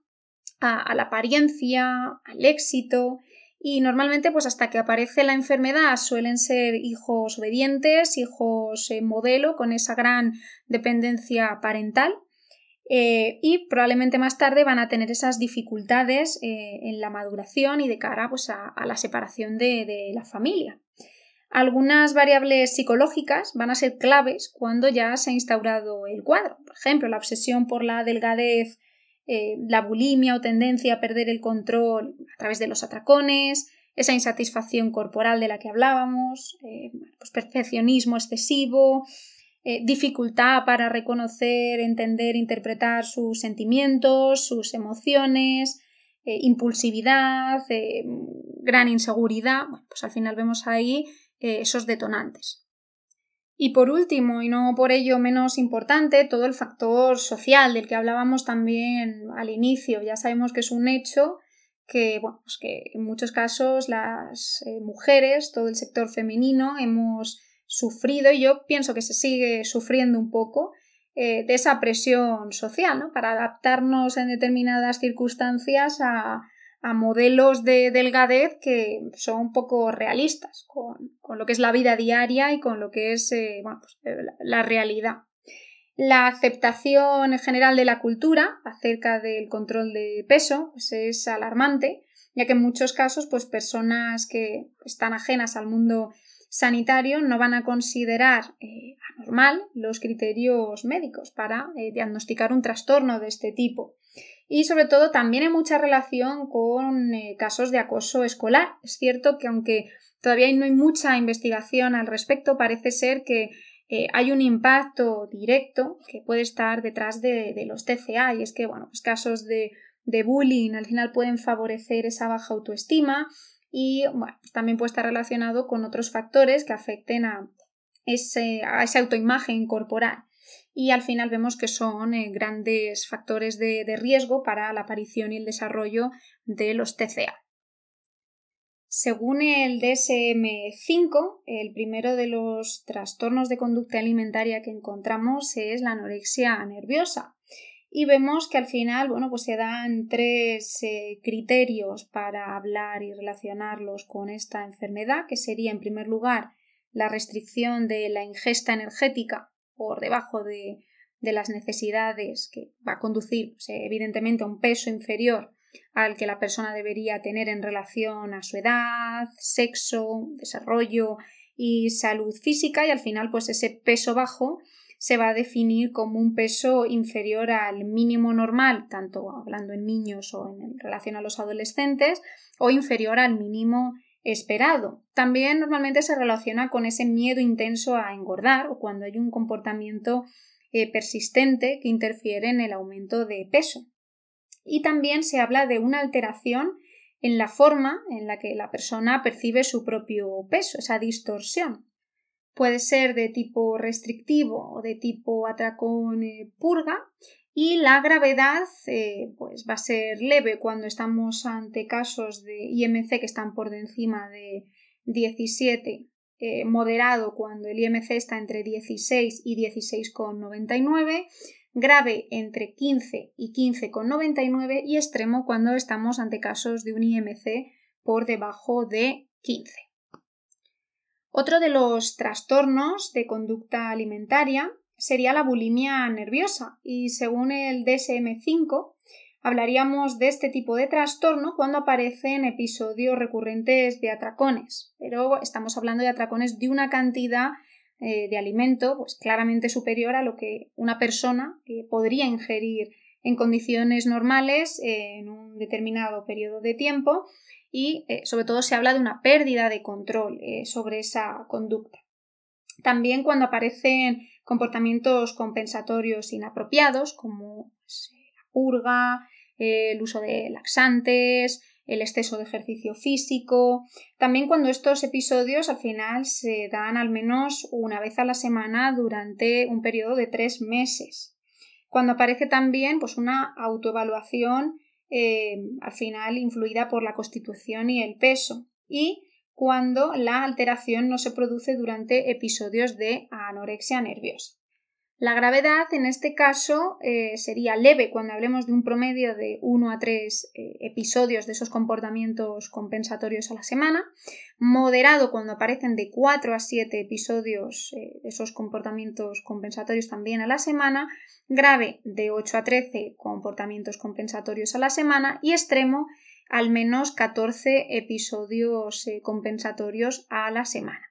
a, 0.61 0.95
la 0.95 1.05
apariencia, 1.05 2.21
al 2.25 2.45
éxito 2.45 3.19
y 3.61 3.81
normalmente 3.81 4.31
pues 4.31 4.47
hasta 4.47 4.71
que 4.71 4.79
aparece 4.79 5.25
la 5.25 5.35
enfermedad 5.35 5.97
suelen 5.97 6.39
ser 6.39 6.75
hijos 6.77 7.39
obedientes, 7.39 8.17
hijos 8.17 8.91
eh, 8.91 9.03
modelo 9.03 9.57
con 9.57 9.73
esa 9.73 9.95
gran 9.95 10.33
dependencia 10.67 11.59
parental 11.61 12.15
eh, 12.89 13.39
y 13.43 13.67
probablemente 13.69 14.19
más 14.19 14.39
tarde 14.39 14.65
van 14.65 14.79
a 14.79 14.89
tener 14.89 15.11
esas 15.11 15.39
dificultades 15.39 16.39
eh, 16.43 16.81
en 16.83 17.01
la 17.01 17.11
maduración 17.11 17.81
y 17.81 17.89
de 17.89 17.99
cara 17.99 18.29
pues, 18.31 18.49
a, 18.49 18.73
la 18.87 18.97
separación 18.97 19.59
de, 19.59 19.85
de 19.85 20.13
la 20.15 20.25
familia. 20.25 20.81
Algunas 21.51 22.15
variables 22.15 22.75
psicológicas 22.75 23.53
van 23.55 23.71
a 23.71 23.75
ser 23.75 23.97
claves 23.97 24.51
cuando 24.53 24.89
ya 24.89 25.17
se 25.17 25.31
ha 25.31 25.33
instaurado 25.33 26.07
el 26.07 26.23
cuadro. 26.23 26.59
Por 26.65 26.77
ejemplo, 26.77 27.09
la 27.09 27.17
obsesión 27.17 27.67
por 27.67 27.85
la 27.85 28.05
delgadez 28.05 28.79
eh, 29.31 29.59
la 29.69 29.83
bulimia 29.83 30.35
o 30.35 30.41
tendencia 30.41 30.95
a 30.95 31.01
perder 31.01 31.29
el 31.29 31.43
control 31.43 32.17
a 32.35 32.39
través 32.39 32.59
de 32.59 32.67
los 32.67 32.83
atracones, 32.83 33.69
esa 33.95 34.15
insatisfacción 34.15 34.91
corporal 34.91 35.39
de 35.39 35.49
la 35.49 35.59
que 35.59 35.69
hablábamos, 35.69 36.57
eh, 36.63 36.93
pues 37.19 37.31
perfeccionismo 37.31 38.17
excesivo, 38.17 39.07
eh, 39.65 39.83
dificultad 39.85 40.65
para 40.65 40.89
reconocer, 40.89 41.81
entender, 41.81 42.37
interpretar 42.37 43.05
sus 43.05 43.41
sentimientos, 43.41 44.47
sus 44.47 44.73
emociones, 44.73 45.81
impulsividad, 46.25 47.61
gran 48.61 48.89
inseguridad. 48.89 49.65
pues 49.89 50.05
al 50.05 50.11
final 50.11 50.37
vemos 50.37 50.67
ahí 50.67 51.07
esos 51.41 51.87
detonantes. 51.87 52.68
Y 53.61 53.71
por 53.71 53.91
último, 53.91 54.41
y 54.41 54.49
no 54.49 54.73
por 54.77 54.93
ello 54.93 55.19
menos 55.19 55.59
importante, 55.59 56.25
todo 56.25 56.47
el 56.47 56.55
factor 56.55 57.19
social 57.19 57.75
del 57.75 57.89
que 57.89 57.97
hablábamos 57.97 58.45
también 58.45 59.27
al 59.37 59.51
inicio. 59.51 60.01
Ya 60.01 60.15
sabemos 60.15 60.53
que 60.53 60.61
es 60.61 60.71
un 60.71 60.87
hecho 60.87 61.39
que, 61.89 62.21
bueno, 62.21 62.41
pues 62.45 62.57
que 62.57 62.85
en 62.95 63.03
muchos 63.03 63.33
casos 63.33 63.89
las 63.89 64.63
eh, 64.65 64.79
mujeres, 64.81 65.51
todo 65.53 65.67
el 65.67 65.75
sector 65.75 66.09
femenino, 66.09 66.79
hemos 66.79 67.41
sufrido 67.67 68.31
y 68.31 68.43
yo 68.43 68.65
pienso 68.69 68.95
que 68.95 69.03
se 69.03 69.13
sigue 69.13 69.65
sufriendo 69.65 70.21
un 70.21 70.31
poco 70.31 70.73
eh, 71.17 71.45
de 71.45 71.55
esa 71.55 71.81
presión 71.81 72.53
social, 72.53 73.01
¿no? 73.01 73.13
Para 73.13 73.33
adaptarnos 73.33 74.19
en 74.19 74.29
determinadas 74.29 75.01
circunstancias 75.01 76.01
a, 76.01 76.43
a 76.81 76.95
modelos 76.95 77.65
de 77.65 77.91
delgadez 77.91 78.59
que 78.61 79.01
son 79.17 79.41
un 79.41 79.53
poco 79.53 79.91
realistas 79.91 80.65
con, 80.69 81.11
lo 81.37 81.47
que 81.47 81.53
es 81.53 81.59
la 81.59 81.73
vida 81.73 81.97
diaria 81.97 82.53
y 82.53 82.61
con 82.61 82.81
lo 82.81 82.91
que 82.91 83.13
es 83.13 83.33
eh, 83.33 83.63
pues, 83.63 83.99
eh, 84.05 84.17
la 84.41 84.63
realidad. 84.63 85.23
La 85.97 86.29
aceptación 86.29 87.33
en 87.33 87.39
general 87.41 87.75
de 87.75 87.85
la 87.85 87.99
cultura 87.99 88.61
acerca 88.65 89.19
del 89.19 89.49
control 89.49 89.93
de 89.93 90.25
peso 90.29 90.71
pues 90.73 90.93
es 90.93 91.27
alarmante, 91.27 92.05
ya 92.35 92.47
que 92.47 92.53
en 92.53 92.63
muchos 92.63 92.93
casos 92.93 93.27
pues, 93.27 93.47
personas 93.47 94.29
que 94.29 94.71
están 94.85 95.13
ajenas 95.13 95.57
al 95.57 95.67
mundo 95.67 96.13
sanitario 96.51 97.21
no 97.21 97.37
van 97.37 97.55
a 97.55 97.65
considerar 97.65 98.55
eh, 98.61 98.97
anormal 99.17 99.61
los 99.75 99.99
criterios 99.99 100.85
médicos 100.85 101.33
para 101.33 101.71
diagnosticar 101.93 102.53
un 102.53 102.63
trastorno 102.63 103.19
de 103.19 103.27
este 103.27 103.53
tipo 103.53 103.98
y 104.49 104.65
sobre 104.65 104.87
todo 104.87 105.11
también 105.11 105.43
hay 105.43 105.51
mucha 105.51 105.77
relación 105.77 106.49
con 106.49 107.13
eh, 107.13 107.37
casos 107.39 107.71
de 107.71 107.79
acoso 107.79 108.25
escolar. 108.25 108.69
Es 108.83 108.97
cierto 108.97 109.37
que 109.39 109.47
aunque 109.47 109.91
todavía 110.23 110.51
no 110.55 110.65
hay 110.65 110.73
mucha 110.73 111.19
investigación 111.19 111.95
al 111.95 112.07
respecto, 112.07 112.57
parece 112.57 112.91
ser 112.91 113.25
que 113.25 113.51
eh, 113.91 114.07
hay 114.15 114.33
un 114.33 114.41
impacto 114.41 115.29
directo 115.31 115.99
que 116.09 116.23
puede 116.25 116.41
estar 116.41 116.81
detrás 116.81 117.21
de, 117.21 117.55
los 117.67 117.85
TCA 117.85 118.35
y 118.35 118.43
es 118.43 118.55
que 118.55 118.67
bueno, 118.67 118.87
pues 118.87 119.03
casos 119.03 119.45
de, 119.45 119.73
bullying 120.25 120.75
al 120.75 120.87
final 120.87 121.13
pueden 121.13 121.37
favorecer 121.37 122.07
esa 122.07 122.29
baja 122.29 122.55
autoestima 122.55 123.29
y 123.71 124.05
también 124.55 124.79
puede 124.79 124.89
estar 124.89 125.05
relacionado 125.05 125.67
con 125.67 125.85
otros 125.85 126.11
factores 126.11 126.65
que 126.65 126.73
afecten 126.73 127.27
a, 127.27 127.51
ese, 128.07 128.63
a 128.65 128.83
esa 128.83 129.01
autoimagen 129.01 129.67
corporal 129.67 130.25
y 130.81 130.93
al 130.93 131.03
final 131.03 131.29
vemos 131.29 131.57
que 131.57 131.67
son 131.67 132.15
eh, 132.15 132.31
grandes 132.31 133.09
factores 133.09 133.59
de, 133.59 133.85
riesgo 133.97 134.45
para 134.45 134.73
la 134.73 134.83
aparición 134.83 135.33
y 135.33 135.37
el 135.39 135.45
desarrollo 135.45 136.13
de 136.45 136.73
los 136.75 136.97
TCA. 136.97 137.35
Según 138.87 139.43
el 139.43 139.81
DSM5, 139.81 141.43
el 141.47 141.73
primero 141.73 142.15
de 142.15 142.29
los 142.29 142.85
trastornos 142.87 143.49
de 143.49 143.57
conducta 143.57 143.99
alimentaria 143.99 144.63
que 144.63 144.71
encontramos 144.71 145.57
es 145.57 145.81
la 145.81 145.91
anorexia 145.91 146.65
nerviosa. 146.65 147.35
Y 147.91 148.05
vemos 148.05 148.49
que 148.49 148.59
al 148.59 148.67
final, 148.67 149.09
bueno, 149.09 149.31
pues 149.31 149.43
se 149.43 149.57
dan 149.57 150.07
tres 150.07 150.81
eh, 150.85 151.19
criterios 151.25 152.05
para 152.05 152.57
hablar 152.57 153.03
y 153.03 153.13
relacionarlos 153.15 154.05
con 154.05 154.31
esta 154.31 154.65
enfermedad, 154.65 155.25
que 155.27 155.37
sería 155.37 155.73
en 155.73 155.81
primer 155.81 156.07
lugar 156.07 156.51
la 156.93 157.09
restricción 157.09 157.89
de 157.89 158.09
la 158.11 158.23
ingesta 158.23 158.75
energética 158.75 159.51
por 159.79 160.01
debajo 160.01 160.45
de, 160.45 160.85
las 161.21 161.49
necesidades 161.49 162.51
que 162.53 162.73
va 162.87 162.93
a 162.93 162.99
conducir 162.99 163.55
pues, 163.55 163.71
evidentemente 163.71 164.45
a 164.45 164.47
un 164.47 164.61
peso 164.61 164.91
inferior 164.91 165.55
al 165.95 166.17
que 166.17 166.27
la 166.27 166.39
persona 166.39 166.75
debería 166.75 167.23
tener 167.23 167.49
en 167.49 167.63
relación 167.63 168.35
a 168.35 168.43
su 168.43 168.57
edad, 168.57 169.29
sexo, 169.39 170.29
desarrollo 170.37 171.17
y 171.57 171.91
salud 171.91 172.33
física 172.35 172.87
y 172.87 172.91
al 172.91 173.01
final 173.01 173.31
pues 173.31 173.49
ese 173.49 173.81
peso 173.85 174.15
bajo 174.15 174.59
se 174.99 175.17
va 175.17 175.29
a 175.29 175.35
definir 175.35 175.93
como 175.93 176.19
un 176.19 176.35
peso 176.35 176.85
inferior 176.87 177.51
al 177.51 177.85
mínimo 177.85 178.33
normal, 178.33 178.87
tanto 178.91 179.31
hablando 179.31 179.73
en 179.73 179.87
niños 179.87 180.35
o 180.35 180.49
en 180.49 180.79
relación 180.79 181.17
a 181.17 181.21
los 181.21 181.39
adolescentes, 181.39 182.21
o 182.59 182.71
inferior 182.71 183.19
al 183.19 183.39
mínimo 183.39 183.95
esperado. 184.33 185.05
También 185.15 185.61
normalmente 185.61 186.03
se 186.03 186.17
relaciona 186.17 186.71
con 186.71 186.87
ese 186.87 187.05
miedo 187.05 187.41
intenso 187.41 187.97
a 187.97 188.13
engordar 188.13 188.69
o 188.69 188.79
cuando 188.79 189.05
hay 189.05 189.19
un 189.19 189.31
comportamiento 189.31 190.25
eh, 190.73 190.91
persistente 190.91 191.81
que 191.83 191.89
interfiere 191.89 192.51
en 192.51 192.61
el 192.61 192.73
aumento 192.73 193.27
de 193.27 193.49
peso. 193.51 193.87
Y 194.65 194.83
también 194.83 195.23
se 195.23 195.41
habla 195.41 195.67
de 195.67 195.79
una 195.79 196.01
alteración 196.01 196.79
en 197.21 197.39
la 197.39 197.49
forma 197.49 198.03
en 198.11 198.27
la 198.27 198.39
que 198.39 198.55
la 198.55 198.71
persona 198.71 199.23
percibe 199.23 199.65
su 199.65 199.85
propio 199.85 200.47
peso, 200.51 200.79
esa 200.79 200.99
distorsión. 200.99 201.87
Puede 202.55 202.79
ser 202.79 203.15
de 203.15 203.29
tipo 203.29 203.79
restrictivo 203.79 204.73
o 204.73 204.83
de 204.83 204.95
tipo 204.95 205.47
atracón 205.47 206.23
eh, 206.23 206.53
y 207.61 207.79
la 207.79 208.01
gravedad 208.03 208.69
eh, 208.87 209.35
pues 209.37 209.67
va 209.69 209.75
a 209.75 209.79
ser 209.79 210.23
leve 210.23 210.61
cuando 210.61 210.87
estamos 210.87 211.45
ante 211.45 211.89
casos 211.89 212.45
de 212.45 212.67
IMC 212.71 213.19
que 213.19 213.27
están 213.27 213.53
por 213.53 213.75
encima 213.75 214.29
de 214.29 214.69
17, 215.07 216.07
eh, 216.39 216.65
moderado 216.65 217.35
cuando 217.35 217.67
el 217.67 217.81
IMC 217.81 218.13
está 218.13 218.39
entre 218.39 218.63
16 218.63 219.43
y 219.45 219.57
16,99 219.57 221.27
grave 221.73 222.29
entre 222.31 222.75
15 222.75 223.33
y 223.37 223.53
15,99 223.53 224.83
y 224.87 224.97
extremo 224.97 225.45
cuando 225.45 225.75
estamos 225.75 226.21
ante 226.21 226.39
casos 226.39 226.85
de 226.85 226.93
un 226.93 227.03
IMC 227.03 227.73
por 228.05 228.25
debajo 228.27 228.87
de 228.87 229.31
15. 229.41 229.73
Otro 231.33 231.59
de 231.59 231.71
los 231.71 232.15
trastornos 232.15 233.11
de 233.13 233.27
conducta 233.27 233.91
alimentaria 233.91 234.73
sería 234.99 235.33
la 235.33 235.43
bulimia 235.43 236.09
nerviosa. 236.11 236.79
Y 236.83 237.09
según 237.11 237.53
el 237.53 237.85
DSM5 237.85 238.95
hablaríamos 239.41 240.19
de 240.19 240.29
este 240.29 240.51
tipo 240.51 240.77
de 240.77 240.89
trastorno 240.89 241.55
cuando 241.57 241.79
aparecen 241.79 242.45
episodios 242.45 243.19
recurrentes 243.19 244.01
de 244.01 244.11
atracones, 244.11 244.95
pero 244.99 245.41
estamos 245.41 245.79
hablando 245.79 246.03
de 246.03 246.11
atracones 246.11 246.59
de 246.59 246.69
una 246.69 246.91
cantidad 246.91 247.51
eh, 248.01 248.29
de 248.29 248.39
alimento 248.39 248.97
pues 248.99 249.17
claramente 249.21 249.69
superior 249.69 250.15
a 250.15 250.23
lo 250.23 250.37
que 250.37 250.71
una 250.77 250.99
persona 250.99 251.59
eh, 251.67 251.85
podría 251.89 252.27
ingerir 252.27 252.91
en 253.25 253.35
condiciones 253.35 254.07
normales 254.07 254.81
eh, 254.85 255.19
en 255.19 255.29
un 255.29 255.59
determinado 255.59 256.25
periodo 256.25 256.61
de 256.61 256.75
tiempo. 256.75 257.27
Y 257.71 258.07
sobre 258.25 258.47
todo 258.47 258.63
se 258.63 258.75
habla 258.75 258.95
de 258.95 259.01
una 259.01 259.21
pérdida 259.21 259.69
de 259.69 259.83
control 259.83 260.41
sobre 260.65 261.01
esa 261.01 261.45
conducta. 261.49 261.99
También 262.83 263.23
cuando 263.23 263.45
aparecen 263.45 264.23
comportamientos 264.49 265.35
compensatorios 265.35 266.33
inapropiados 266.33 267.13
como 267.13 267.71
pues, 267.83 268.15
la 268.35 268.43
purga, 268.51 269.29
el 269.59 270.01
uso 270.01 270.23
de 270.23 270.49
laxantes, 270.49 271.61
el 271.85 272.01
exceso 272.01 272.39
de 272.39 272.45
ejercicio 272.45 272.95
físico. 272.95 273.85
También 274.17 274.49
cuando 274.49 274.71
estos 274.71 275.05
episodios 275.05 275.69
al 275.69 275.77
final 275.77 276.25
se 276.25 276.71
dan 276.73 276.97
al 276.97 277.11
menos 277.11 277.69
una 277.73 278.01
vez 278.01 278.19
a 278.19 278.25
la 278.25 278.33
semana 278.33 278.95
durante 278.97 279.67
un 279.67 279.83
periodo 279.83 280.17
de 280.17 280.29
tres 280.29 280.63
meses. 280.63 281.37
Cuando 281.89 282.13
aparece 282.13 282.47
también 282.47 283.01
pues 283.01 283.19
una 283.19 283.53
autoevaluación 283.55 284.79
eh, 285.11 285.57
al 285.83 285.93
final 285.93 286.39
influida 286.39 286.89
por 286.89 287.03
la 287.03 287.13
constitución 287.13 287.91
y 287.91 288.03
el 288.03 288.17
peso. 288.17 288.67
Y 288.89 289.28
cuando 289.59 290.13
la 290.15 290.45
alteración 290.45 291.09
no 291.09 291.19
se 291.19 291.33
produce 291.33 291.75
durante 291.75 292.31
episodios 292.31 292.97
de 292.97 293.27
anorexia 293.33 294.01
nerviosa. 294.01 294.55
La 295.17 295.35
gravedad 295.35 295.89
en 295.91 296.07
este 296.07 296.37
caso 296.37 296.97
eh, 297.03 297.37
sería 297.39 297.75
leve 297.75 298.11
cuando 298.13 298.35
hablemos 298.35 298.67
de 298.67 298.73
un 298.73 298.85
promedio 298.85 299.35
de 299.35 299.59
1 299.63 299.91
a 299.91 299.99
3 299.99 300.53
eh, 300.55 300.77
episodios 300.83 301.47
de 301.47 301.55
esos 301.55 301.71
comportamientos 301.71 302.71
compensatorios 302.71 303.51
a 303.51 303.55
la 303.55 303.65
semana, 303.65 304.05
moderado 304.61 305.33
cuando 305.33 305.55
aparecen 305.55 305.97
de 305.97 306.09
4 306.09 306.55
a 306.55 306.61
7 306.61 307.01
episodios 307.01 307.93
eh, 307.97 308.21
de 308.23 308.29
esos 308.29 308.53
comportamientos 308.53 309.43
compensatorios 309.45 310.09
también 310.09 310.41
a 310.41 310.47
la 310.47 310.59
semana, 310.59 311.09
grave 311.49 312.01
de 312.05 312.31
8 312.31 312.59
a 312.59 312.63
13 312.63 313.17
comportamientos 313.17 313.99
compensatorios 313.99 314.77
a 314.77 314.79
la 314.79 314.91
semana 314.91 315.41
y 315.43 315.51
extremo 315.51 316.07
al 316.49 316.71
menos 316.71 317.13
14 317.13 317.97
episodios 317.97 319.07
compensatorios 319.23 320.27
a 320.31 320.51
la 320.51 320.65
semana. 320.65 321.09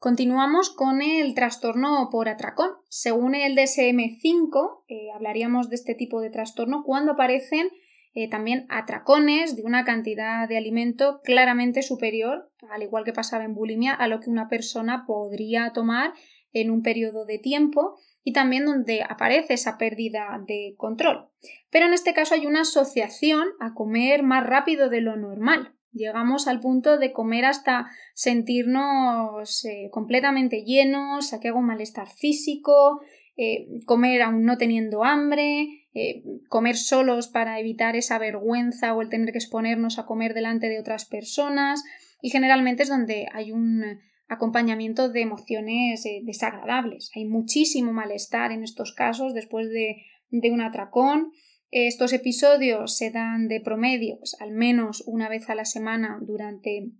Continuamos 0.00 0.70
con 0.70 1.02
el 1.02 1.34
trastorno 1.34 2.08
por 2.10 2.30
atracón. 2.30 2.70
Según 2.88 3.34
el 3.34 3.54
DSM5, 3.54 4.84
eh, 4.88 5.10
hablaríamos 5.14 5.68
de 5.68 5.76
este 5.76 5.94
tipo 5.94 6.22
de 6.22 6.30
trastorno 6.30 6.84
cuando 6.86 7.12
aparecen 7.12 7.68
eh, 8.14 8.30
también 8.30 8.64
atracones 8.70 9.56
de 9.56 9.62
una 9.62 9.84
cantidad 9.84 10.48
de 10.48 10.56
alimento 10.56 11.20
claramente 11.22 11.82
superior, 11.82 12.50
al 12.70 12.82
igual 12.82 13.04
que 13.04 13.12
pasaba 13.12 13.44
en 13.44 13.54
bulimia, 13.54 13.92
a 13.92 14.08
lo 14.08 14.20
que 14.20 14.30
una 14.30 14.48
persona 14.48 15.04
podría 15.06 15.72
tomar 15.74 16.14
en 16.52 16.70
un 16.70 16.82
periodo 16.82 17.26
de 17.26 17.38
tiempo 17.38 17.98
y 18.22 18.32
también 18.32 18.66
donde 18.66 19.02
aparece 19.02 19.54
esa 19.54 19.78
pérdida 19.78 20.42
de 20.46 20.74
control. 20.76 21.28
Pero 21.70 21.86
en 21.86 21.92
este 21.92 22.14
caso 22.14 22.34
hay 22.34 22.46
una 22.46 22.62
asociación 22.62 23.48
a 23.60 23.74
comer 23.74 24.22
más 24.22 24.46
rápido 24.46 24.90
de 24.90 25.00
lo 25.00 25.16
normal. 25.16 25.74
Llegamos 25.92 26.46
al 26.46 26.60
punto 26.60 26.98
de 26.98 27.12
comer 27.12 27.44
hasta 27.44 27.90
sentirnos 28.14 29.64
eh, 29.64 29.88
completamente 29.90 30.62
llenos, 30.62 31.32
a 31.32 31.40
que 31.40 31.48
hago 31.48 31.58
un 31.58 31.66
malestar 31.66 32.08
físico, 32.08 33.00
eh, 33.36 33.66
comer 33.86 34.22
aún 34.22 34.44
no 34.44 34.56
teniendo 34.56 35.02
hambre, 35.02 35.86
eh, 35.94 36.22
comer 36.48 36.76
solos 36.76 37.26
para 37.26 37.58
evitar 37.58 37.96
esa 37.96 38.18
vergüenza 38.18 38.94
o 38.94 39.02
el 39.02 39.08
tener 39.08 39.32
que 39.32 39.38
exponernos 39.38 39.98
a 39.98 40.06
comer 40.06 40.34
delante 40.34 40.68
de 40.68 40.78
otras 40.78 41.06
personas 41.06 41.82
y 42.22 42.30
generalmente 42.30 42.84
es 42.84 42.88
donde 42.88 43.26
hay 43.32 43.50
un 43.50 43.98
acompañamiento 44.30 45.10
de 45.10 45.20
emociones 45.20 46.04
desagradables. 46.22 47.10
Hay 47.14 47.26
muchísimo 47.26 47.92
malestar 47.92 48.52
en 48.52 48.64
estos 48.64 48.94
casos 48.94 49.34
después 49.34 49.68
de, 49.68 50.04
de 50.30 50.50
un 50.50 50.62
atracón 50.62 51.32
estos 51.70 52.12
episodios 52.12 52.96
se 52.96 53.10
dan 53.10 53.46
de 53.46 53.60
promedio 53.60 54.18
pues, 54.18 54.36
al 54.40 54.50
menos 54.50 55.04
una 55.06 55.28
vez 55.28 55.48
a 55.48 55.54
la 55.54 55.64
semana 55.64 56.18
durante 56.20 56.90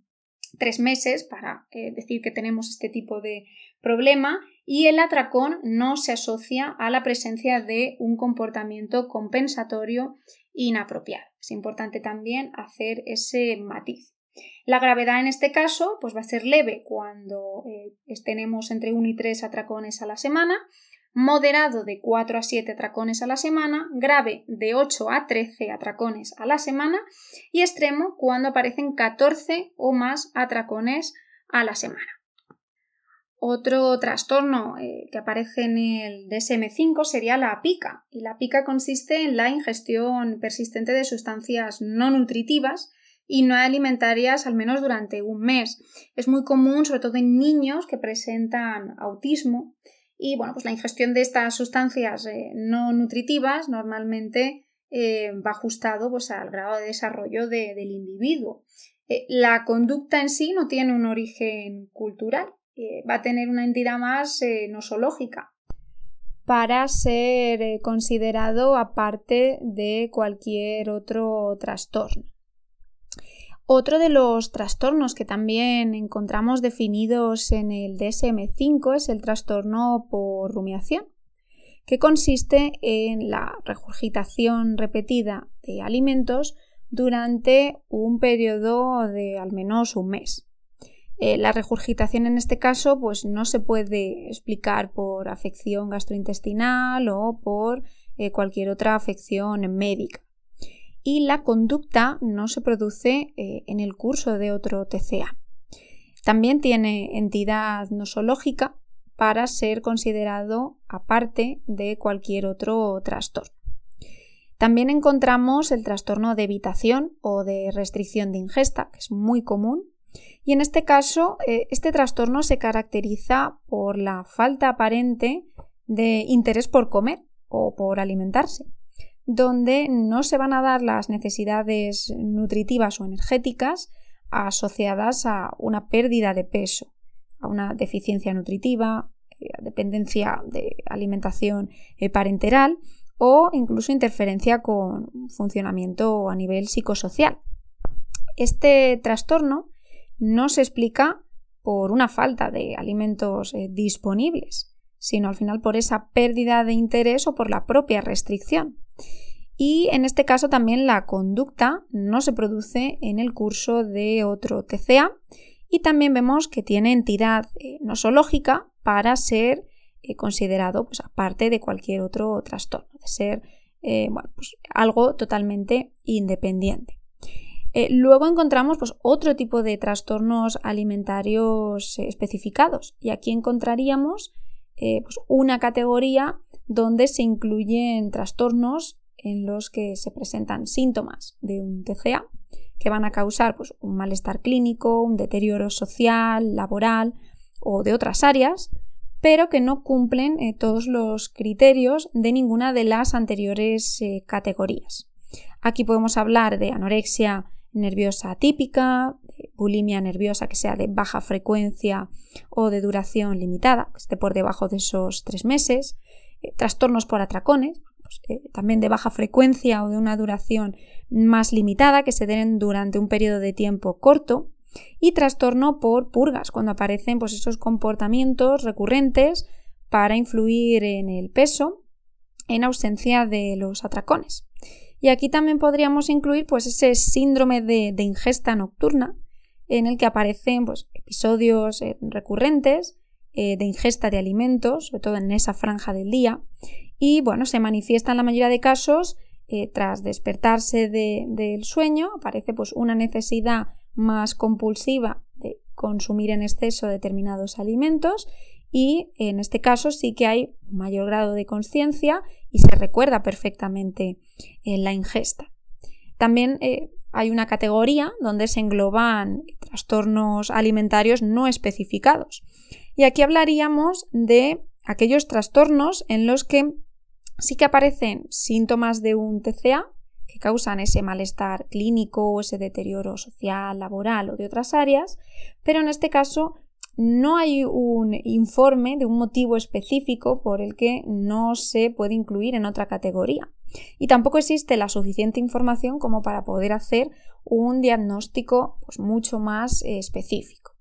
tres 0.57 0.79
meses 0.79 1.25
para 1.25 1.67
eh, 1.71 1.91
decir 1.93 2.21
que 2.21 2.31
tenemos 2.31 2.69
este 2.69 2.87
tipo 2.87 3.19
de 3.19 3.47
problema 3.81 4.39
y 4.65 4.87
el 4.87 4.99
atracón 4.99 5.59
no 5.63 5.97
se 5.97 6.13
asocia 6.13 6.73
a 6.79 6.89
la 6.89 7.03
presencia 7.03 7.59
de 7.59 7.97
un 7.99 8.15
comportamiento 8.15 9.09
compensatorio 9.09 10.15
inapropiado. 10.53 11.25
Es 11.41 11.51
importante 11.51 11.99
también 11.99 12.51
hacer 12.55 13.03
ese 13.05 13.57
matiz. 13.57 14.13
La 14.65 14.79
gravedad 14.79 15.19
en 15.19 15.27
este 15.27 15.51
caso 15.51 15.97
pues 15.99 16.15
va 16.15 16.21
a 16.21 16.23
ser 16.23 16.45
leve 16.45 16.83
cuando 16.85 17.63
eh, 17.67 17.93
tenemos 18.23 18.71
entre 18.71 18.93
1 18.93 19.07
y 19.07 19.15
3 19.15 19.43
atracones 19.43 20.01
a 20.01 20.05
la 20.05 20.17
semana 20.17 20.57
moderado 21.13 21.83
de 21.83 21.99
4 21.99 22.37
a 22.37 22.41
7 22.41 22.71
atracones 22.71 23.21
a 23.21 23.27
la 23.27 23.35
semana, 23.35 23.89
grave 23.93 24.43
de 24.47 24.75
8 24.75 25.09
a 25.11 25.27
13 25.27 25.71
atracones 25.71 26.33
a 26.37 26.45
la 26.45 26.57
semana 26.57 26.99
y 27.51 27.61
extremo 27.61 28.15
cuando 28.17 28.49
aparecen 28.49 28.93
14 28.93 29.73
o 29.75 29.91
más 29.91 30.31
atracones 30.35 31.13
a 31.49 31.63
la 31.63 31.75
semana. 31.75 32.07
Otro 33.43 33.97
trastorno 33.99 34.77
eh, 34.77 35.09
que 35.11 35.17
aparece 35.17 35.63
en 35.63 35.77
el 35.77 36.29
DSM5 36.29 37.03
sería 37.03 37.37
la 37.37 37.59
pica, 37.63 38.05
y 38.11 38.21
la 38.21 38.37
pica 38.37 38.63
consiste 38.63 39.23
en 39.23 39.35
la 39.35 39.49
ingestión 39.49 40.39
persistente 40.39 40.91
de 40.91 41.03
sustancias 41.03 41.81
no 41.81 42.11
nutritivas 42.11 42.93
y 43.33 43.43
no 43.43 43.55
alimentarias 43.55 44.45
al 44.45 44.55
menos 44.55 44.81
durante 44.81 45.21
un 45.21 45.39
mes. 45.39 45.81
Es 46.17 46.27
muy 46.27 46.43
común, 46.43 46.83
sobre 46.83 46.99
todo 46.99 47.15
en 47.15 47.37
niños 47.37 47.87
que 47.87 47.97
presentan 47.97 48.99
autismo, 48.99 49.73
y 50.17 50.35
bueno, 50.35 50.51
pues 50.51 50.65
la 50.65 50.71
ingestión 50.71 51.13
de 51.13 51.21
estas 51.21 51.55
sustancias 51.55 52.25
eh, 52.25 52.51
no 52.53 52.91
nutritivas 52.91 53.69
normalmente 53.69 54.67
eh, 54.89 55.31
va 55.31 55.51
ajustado 55.51 56.11
pues, 56.11 56.29
al 56.29 56.49
grado 56.49 56.77
de 56.77 56.87
desarrollo 56.87 57.47
del 57.47 57.89
individuo. 57.89 58.65
Eh, 59.07 59.25
la 59.29 59.63
conducta 59.63 60.19
en 60.19 60.27
sí 60.27 60.51
no 60.51 60.67
tiene 60.67 60.93
un 60.93 61.05
origen 61.05 61.87
cultural, 61.93 62.47
va 63.09 63.15
a 63.15 63.21
tener 63.21 63.47
una 63.47 63.63
entidad 63.63 63.97
más 63.97 64.41
nosológica 64.69 65.53
para 66.45 66.87
ser 66.87 67.79
considerado 67.81 68.75
aparte 68.75 69.59
de 69.61 70.09
cualquier 70.11 70.89
otro 70.89 71.55
trastorno. 71.59 72.31
Otro 73.73 73.99
de 73.99 74.09
los 74.09 74.51
trastornos 74.51 75.15
que 75.15 75.23
también 75.23 75.95
encontramos 75.95 76.61
definidos 76.61 77.53
en 77.53 77.71
el 77.71 77.97
DSM5 77.97 78.97
es 78.97 79.07
el 79.07 79.21
trastorno 79.21 80.07
por 80.09 80.53
rumiación, 80.53 81.05
que 81.85 81.97
consiste 81.97 82.73
en 82.81 83.29
la 83.29 83.53
regurgitación 83.63 84.77
repetida 84.77 85.47
de 85.63 85.81
alimentos 85.81 86.57
durante 86.89 87.77
un 87.87 88.19
periodo 88.19 89.07
de 89.07 89.39
al 89.39 89.53
menos 89.53 89.95
un 89.95 90.09
mes. 90.09 90.45
Eh, 91.17 91.37
la 91.37 91.53
regurgitación 91.53 92.27
en 92.27 92.37
este 92.37 92.59
caso 92.59 92.99
pues, 92.99 93.23
no 93.23 93.45
se 93.45 93.61
puede 93.61 94.27
explicar 94.27 94.91
por 94.91 95.29
afección 95.29 95.89
gastrointestinal 95.89 97.07
o 97.07 97.39
por 97.41 97.83
eh, 98.17 98.33
cualquier 98.33 98.67
otra 98.67 98.95
afección 98.95 99.61
médica 99.73 100.19
y 101.03 101.21
la 101.21 101.43
conducta 101.43 102.17
no 102.21 102.47
se 102.47 102.61
produce 102.61 103.33
eh, 103.37 103.63
en 103.67 103.79
el 103.79 103.95
curso 103.95 104.37
de 104.37 104.51
otro 104.51 104.85
TCA. 104.85 105.37
También 106.23 106.61
tiene 106.61 107.17
entidad 107.17 107.89
nosológica 107.89 108.75
para 109.15 109.47
ser 109.47 109.81
considerado 109.81 110.77
aparte 110.87 111.61
de 111.67 111.97
cualquier 111.97 112.45
otro 112.45 113.01
trastorno. 113.03 113.53
También 114.57 114.91
encontramos 114.91 115.71
el 115.71 115.83
trastorno 115.83 116.35
de 116.35 116.43
evitación 116.43 117.13
o 117.21 117.43
de 117.43 117.71
restricción 117.73 118.31
de 118.31 118.37
ingesta, 118.37 118.89
que 118.91 118.99
es 118.99 119.09
muy 119.09 119.43
común. 119.43 119.85
Y 120.43 120.53
en 120.53 120.61
este 120.61 120.83
caso, 120.83 121.37
eh, 121.47 121.67
este 121.71 121.91
trastorno 121.91 122.43
se 122.43 122.59
caracteriza 122.59 123.59
por 123.65 123.97
la 123.97 124.23
falta 124.23 124.69
aparente 124.69 125.47
de 125.87 126.25
interés 126.27 126.67
por 126.67 126.89
comer 126.89 127.23
o 127.47 127.75
por 127.75 127.99
alimentarse, 127.99 128.65
donde 129.33 129.87
no 129.89 130.23
se 130.23 130.37
van 130.37 130.53
a 130.53 130.61
dar 130.61 130.81
las 130.81 131.09
necesidades 131.09 132.13
nutritivas 132.17 132.99
o 132.99 133.05
energéticas 133.05 133.89
asociadas 134.29 135.25
a 135.25 135.51
una 135.57 135.87
pérdida 135.87 136.33
de 136.33 136.43
peso, 136.43 136.93
a 137.39 137.47
una 137.47 137.73
deficiencia 137.73 138.33
nutritiva, 138.33 139.09
eh, 139.39 139.49
a 139.57 139.61
dependencia 139.61 140.41
de 140.45 140.75
alimentación 140.85 141.69
eh, 141.97 142.09
parenteral 142.09 142.77
o 143.17 143.49
incluso 143.53 143.91
interferencia 143.91 144.61
con 144.61 145.09
funcionamiento 145.29 146.29
a 146.29 146.35
nivel 146.35 146.67
psicosocial. 146.67 147.39
Este 148.35 148.99
trastorno 149.01 149.69
no 150.17 150.49
se 150.49 150.61
explica 150.61 151.23
por 151.61 151.91
una 151.91 152.07
falta 152.07 152.51
de 152.51 152.75
alimentos 152.75 153.53
eh, 153.53 153.67
disponibles, 153.69 154.75
sino 154.97 155.29
al 155.29 155.35
final 155.35 155.61
por 155.61 155.77
esa 155.77 156.09
pérdida 156.11 156.63
de 156.63 156.73
interés 156.73 157.27
o 157.27 157.35
por 157.35 157.49
la 157.49 157.65
propia 157.65 158.01
restricción. 158.01 158.77
Y 159.63 159.89
en 159.91 160.05
este 160.05 160.25
caso 160.25 160.49
también 160.49 160.87
la 160.87 161.05
conducta 161.05 161.85
no 161.91 162.21
se 162.21 162.33
produce 162.33 162.97
en 163.01 163.19
el 163.19 163.31
curso 163.31 163.83
de 163.83 164.23
otro 164.23 164.63
TCA 164.63 165.11
y 165.69 165.79
también 165.79 166.15
vemos 166.15 166.47
que 166.47 166.63
tiene 166.63 166.91
entidad 166.91 167.45
eh, 167.59 167.77
nosológica 167.79 168.71
para 168.81 169.15
ser 169.15 169.67
eh, 170.01 170.15
considerado 170.15 170.85
pues, 170.85 170.99
aparte 170.99 171.49
de 171.49 171.59
cualquier 171.59 172.01
otro 172.01 172.41
trastorno, 172.41 172.89
de 172.91 173.07
ser 173.07 173.41
eh, 173.83 174.09
pues, 174.35 174.57
algo 174.73 175.15
totalmente 175.15 175.93
independiente. 176.03 176.97
luego 177.89 178.27
encontramos 178.27 178.79
pues, 178.79 178.95
otro 179.03 179.35
tipo 179.35 179.61
de 179.63 179.77
trastornos 179.77 180.57
alimentarios 180.63 181.99
especificados 181.99 182.95
y 182.99 183.11
aquí 183.11 183.31
encontraríamos 183.31 184.33
pues, 184.75 185.19
una 185.27 185.59
categoría 185.59 186.41
donde 186.73 187.07
se 187.07 187.21
incluyen 187.21 188.11
trastornos 188.11 188.97
en 189.17 189.45
los 189.45 189.69
que 189.69 189.95
se 189.95 190.09
presentan 190.11 190.67
síntomas 190.67 191.37
de 191.41 191.59
un 191.59 191.83
TCA 191.83 192.25
que 192.79 192.89
van 192.89 193.05
a 193.05 193.11
causar 193.11 193.55
pues, 193.55 193.75
un 193.79 193.95
malestar 193.95 194.41
clínico, 194.41 195.03
un 195.03 195.17
deterioro 195.17 195.69
social, 195.69 196.55
laboral 196.55 197.13
o 197.59 197.83
de 197.83 197.93
otras 197.93 198.23
áreas, 198.23 198.71
pero 199.21 199.49
que 199.49 199.61
no 199.61 199.83
cumplen 199.83 200.39
eh, 200.39 200.55
todos 200.57 200.87
los 200.87 201.29
criterios 201.29 202.09
de 202.13 202.31
ninguna 202.31 202.73
de 202.73 202.85
las 202.85 203.13
anteriores 203.13 204.01
eh, 204.01 204.23
categorías. 204.25 205.09
Aquí 205.61 205.83
podemos 205.83 206.17
hablar 206.17 206.57
de 206.57 206.71
anorexia 206.71 207.51
nerviosa 207.73 208.31
atípica, 208.31 209.15
bulimia 209.55 210.01
nerviosa 210.01 210.47
que 210.47 210.55
sea 210.55 210.75
de 210.75 210.87
baja 210.87 211.21
frecuencia 211.21 212.09
o 212.49 212.69
de 212.69 212.81
duración 212.81 213.39
limitada, 213.39 213.89
que 213.91 213.97
esté 213.97 214.17
por 214.17 214.33
debajo 214.33 214.67
de 214.69 214.77
esos 214.77 215.23
tres 215.23 215.45
meses, 215.45 215.97
eh, 216.41 216.53
trastornos 216.55 217.05
por 217.05 217.21
atracones, 217.21 217.81
eh, 218.27 218.41
también 218.51 218.79
de 218.79 218.89
baja 218.89 219.09
frecuencia 219.09 219.83
o 219.83 219.89
de 219.89 219.97
una 219.97 220.17
duración 220.17 220.75
más 221.09 221.53
limitada 221.53 222.03
que 222.03 222.11
se 222.11 222.25
den 222.25 222.59
durante 222.59 222.99
un 222.99 223.07
periodo 223.07 223.39
de 223.39 223.53
tiempo 223.53 223.99
corto 223.99 224.51
y 224.99 225.13
trastorno 225.13 225.79
por 225.79 226.11
purgas 226.11 226.51
cuando 226.51 226.71
aparecen 226.71 227.19
pues, 227.19 227.33
esos 227.33 227.57
comportamientos 227.57 228.63
recurrentes 228.63 229.47
para 229.89 230.15
influir 230.15 230.83
en 230.83 231.09
el 231.09 231.29
peso 231.29 231.83
en 232.47 232.63
ausencia 232.63 233.25
de 233.25 233.55
los 233.57 233.85
atracones. 233.85 234.47
Y 234.99 235.09
aquí 235.09 235.29
también 235.29 235.57
podríamos 235.57 236.09
incluir 236.09 236.45
pues, 236.45 236.67
ese 236.67 236.95
síndrome 236.95 237.61
de, 237.61 237.93
ingesta 237.97 238.55
nocturna 238.55 239.15
en 239.67 239.87
el 239.87 239.97
que 239.97 240.05
aparecen 240.05 240.65
pues, 240.65 240.89
episodios 240.93 241.81
eh, 241.81 241.97
recurrentes 242.01 243.00
eh, 243.33 243.57
de 243.57 243.65
ingesta 243.65 244.09
de 244.09 244.17
alimentos, 244.17 244.87
sobre 244.87 245.01
todo 245.01 245.15
en 245.17 245.31
esa 245.31 245.53
franja 245.53 245.93
del 245.93 246.11
día, 246.11 246.41
y 246.99 247.21
bueno, 247.21 247.45
se 247.45 247.59
manifiesta 247.59 248.11
en 248.11 248.17
la 248.17 248.23
mayoría 248.23 248.49
de 248.49 248.59
casos 248.59 249.17
eh, 249.47 249.67
tras 249.67 250.03
despertarse 250.03 250.89
del 250.89 251.63
sueño, 251.63 252.09
aparece 252.15 252.53
pues 252.53 252.71
una 252.73 252.95
necesidad 252.95 253.67
más 253.93 254.35
compulsiva 254.35 255.23
de 255.35 255.59
consumir 255.75 256.29
en 256.29 256.41
exceso 256.41 256.87
determinados 256.87 257.59
alimentos 257.59 258.27
y 258.71 259.11
en 259.17 259.39
este 259.39 259.59
caso 259.59 259.91
sí 259.91 260.13
que 260.13 260.27
hay 260.27 260.55
mayor 260.69 261.07
grado 261.07 261.33
de 261.33 261.45
conciencia 261.45 262.21
y 262.49 262.59
se 262.59 262.73
recuerda 262.75 263.23
perfectamente 263.23 264.17
en 264.63 264.83
la 264.83 264.93
ingesta. 264.93 265.51
También 266.17 266.57
eh, 266.61 266.91
hay 267.11 267.29
una 267.29 267.47
categoría 267.47 268.13
donde 268.21 268.47
se 268.47 268.59
engloban 268.59 269.43
trastornos 269.59 270.51
alimentarios 270.51 271.21
no 271.21 271.47
especificados. 271.47 272.43
Y 272.95 273.03
aquí 273.03 273.21
hablaríamos 273.21 274.07
de 274.11 274.61
aquellos 274.83 275.27
trastornos 275.27 276.05
en 276.07 276.27
los 276.27 276.43
que 276.43 276.71
sí 277.37 277.55
que 277.55 277.65
aparecen 277.65 278.25
síntomas 278.29 279.01
de 279.01 279.15
un 279.15 279.41
TCA 279.41 279.91
que 280.27 280.39
causan 280.39 280.79
ese 280.79 281.01
malestar 281.01 281.67
clínico 281.69 282.39
ese 282.39 282.57
deterioro 282.57 283.17
social, 283.17 283.79
laboral 283.79 284.29
o 284.29 284.37
de 284.37 284.45
otras 284.45 284.73
áreas, 284.73 285.19
pero 285.63 285.81
en 285.81 285.89
este 285.89 286.09
caso 286.09 286.55
no 286.97 287.37
hay 287.37 287.63
un 287.63 288.15
informe 288.23 288.97
de 288.97 289.05
un 289.05 289.17
motivo 289.17 289.57
específico 289.57 290.41
por 290.41 290.61
el 290.61 290.75
que 290.75 291.03
no 291.07 291.55
se 291.55 291.89
puede 291.89 292.13
incluir 292.13 292.55
en 292.55 292.65
otra 292.65 292.87
categoría. 292.87 293.51
Y 293.97 294.07
tampoco 294.07 294.37
existe 294.37 294.75
la 294.77 294.89
suficiente 294.89 295.39
información 295.39 295.99
como 295.99 296.21
para 296.21 296.43
poder 296.43 296.73
hacer 296.73 297.09
un 297.43 297.81
diagnóstico 297.81 298.77
pues, 298.85 298.99
mucho 298.99 299.39
más 299.39 299.83
eh, 299.83 299.97
específico. 299.97 300.71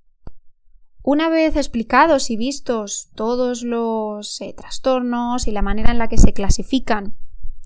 Una 1.03 1.31
vez 1.31 1.57
explicados 1.57 2.31
y 2.31 2.37
vistos 2.37 3.11
todos 3.15 3.63
los 3.63 4.41
eh, 4.41 4.53
trastornos 4.55 5.47
y 5.47 5.51
la 5.51 5.63
manera 5.63 5.93
en 5.93 5.99
la 5.99 6.09
que 6.09 6.19
se 6.19 6.35
clasifican 6.35 7.17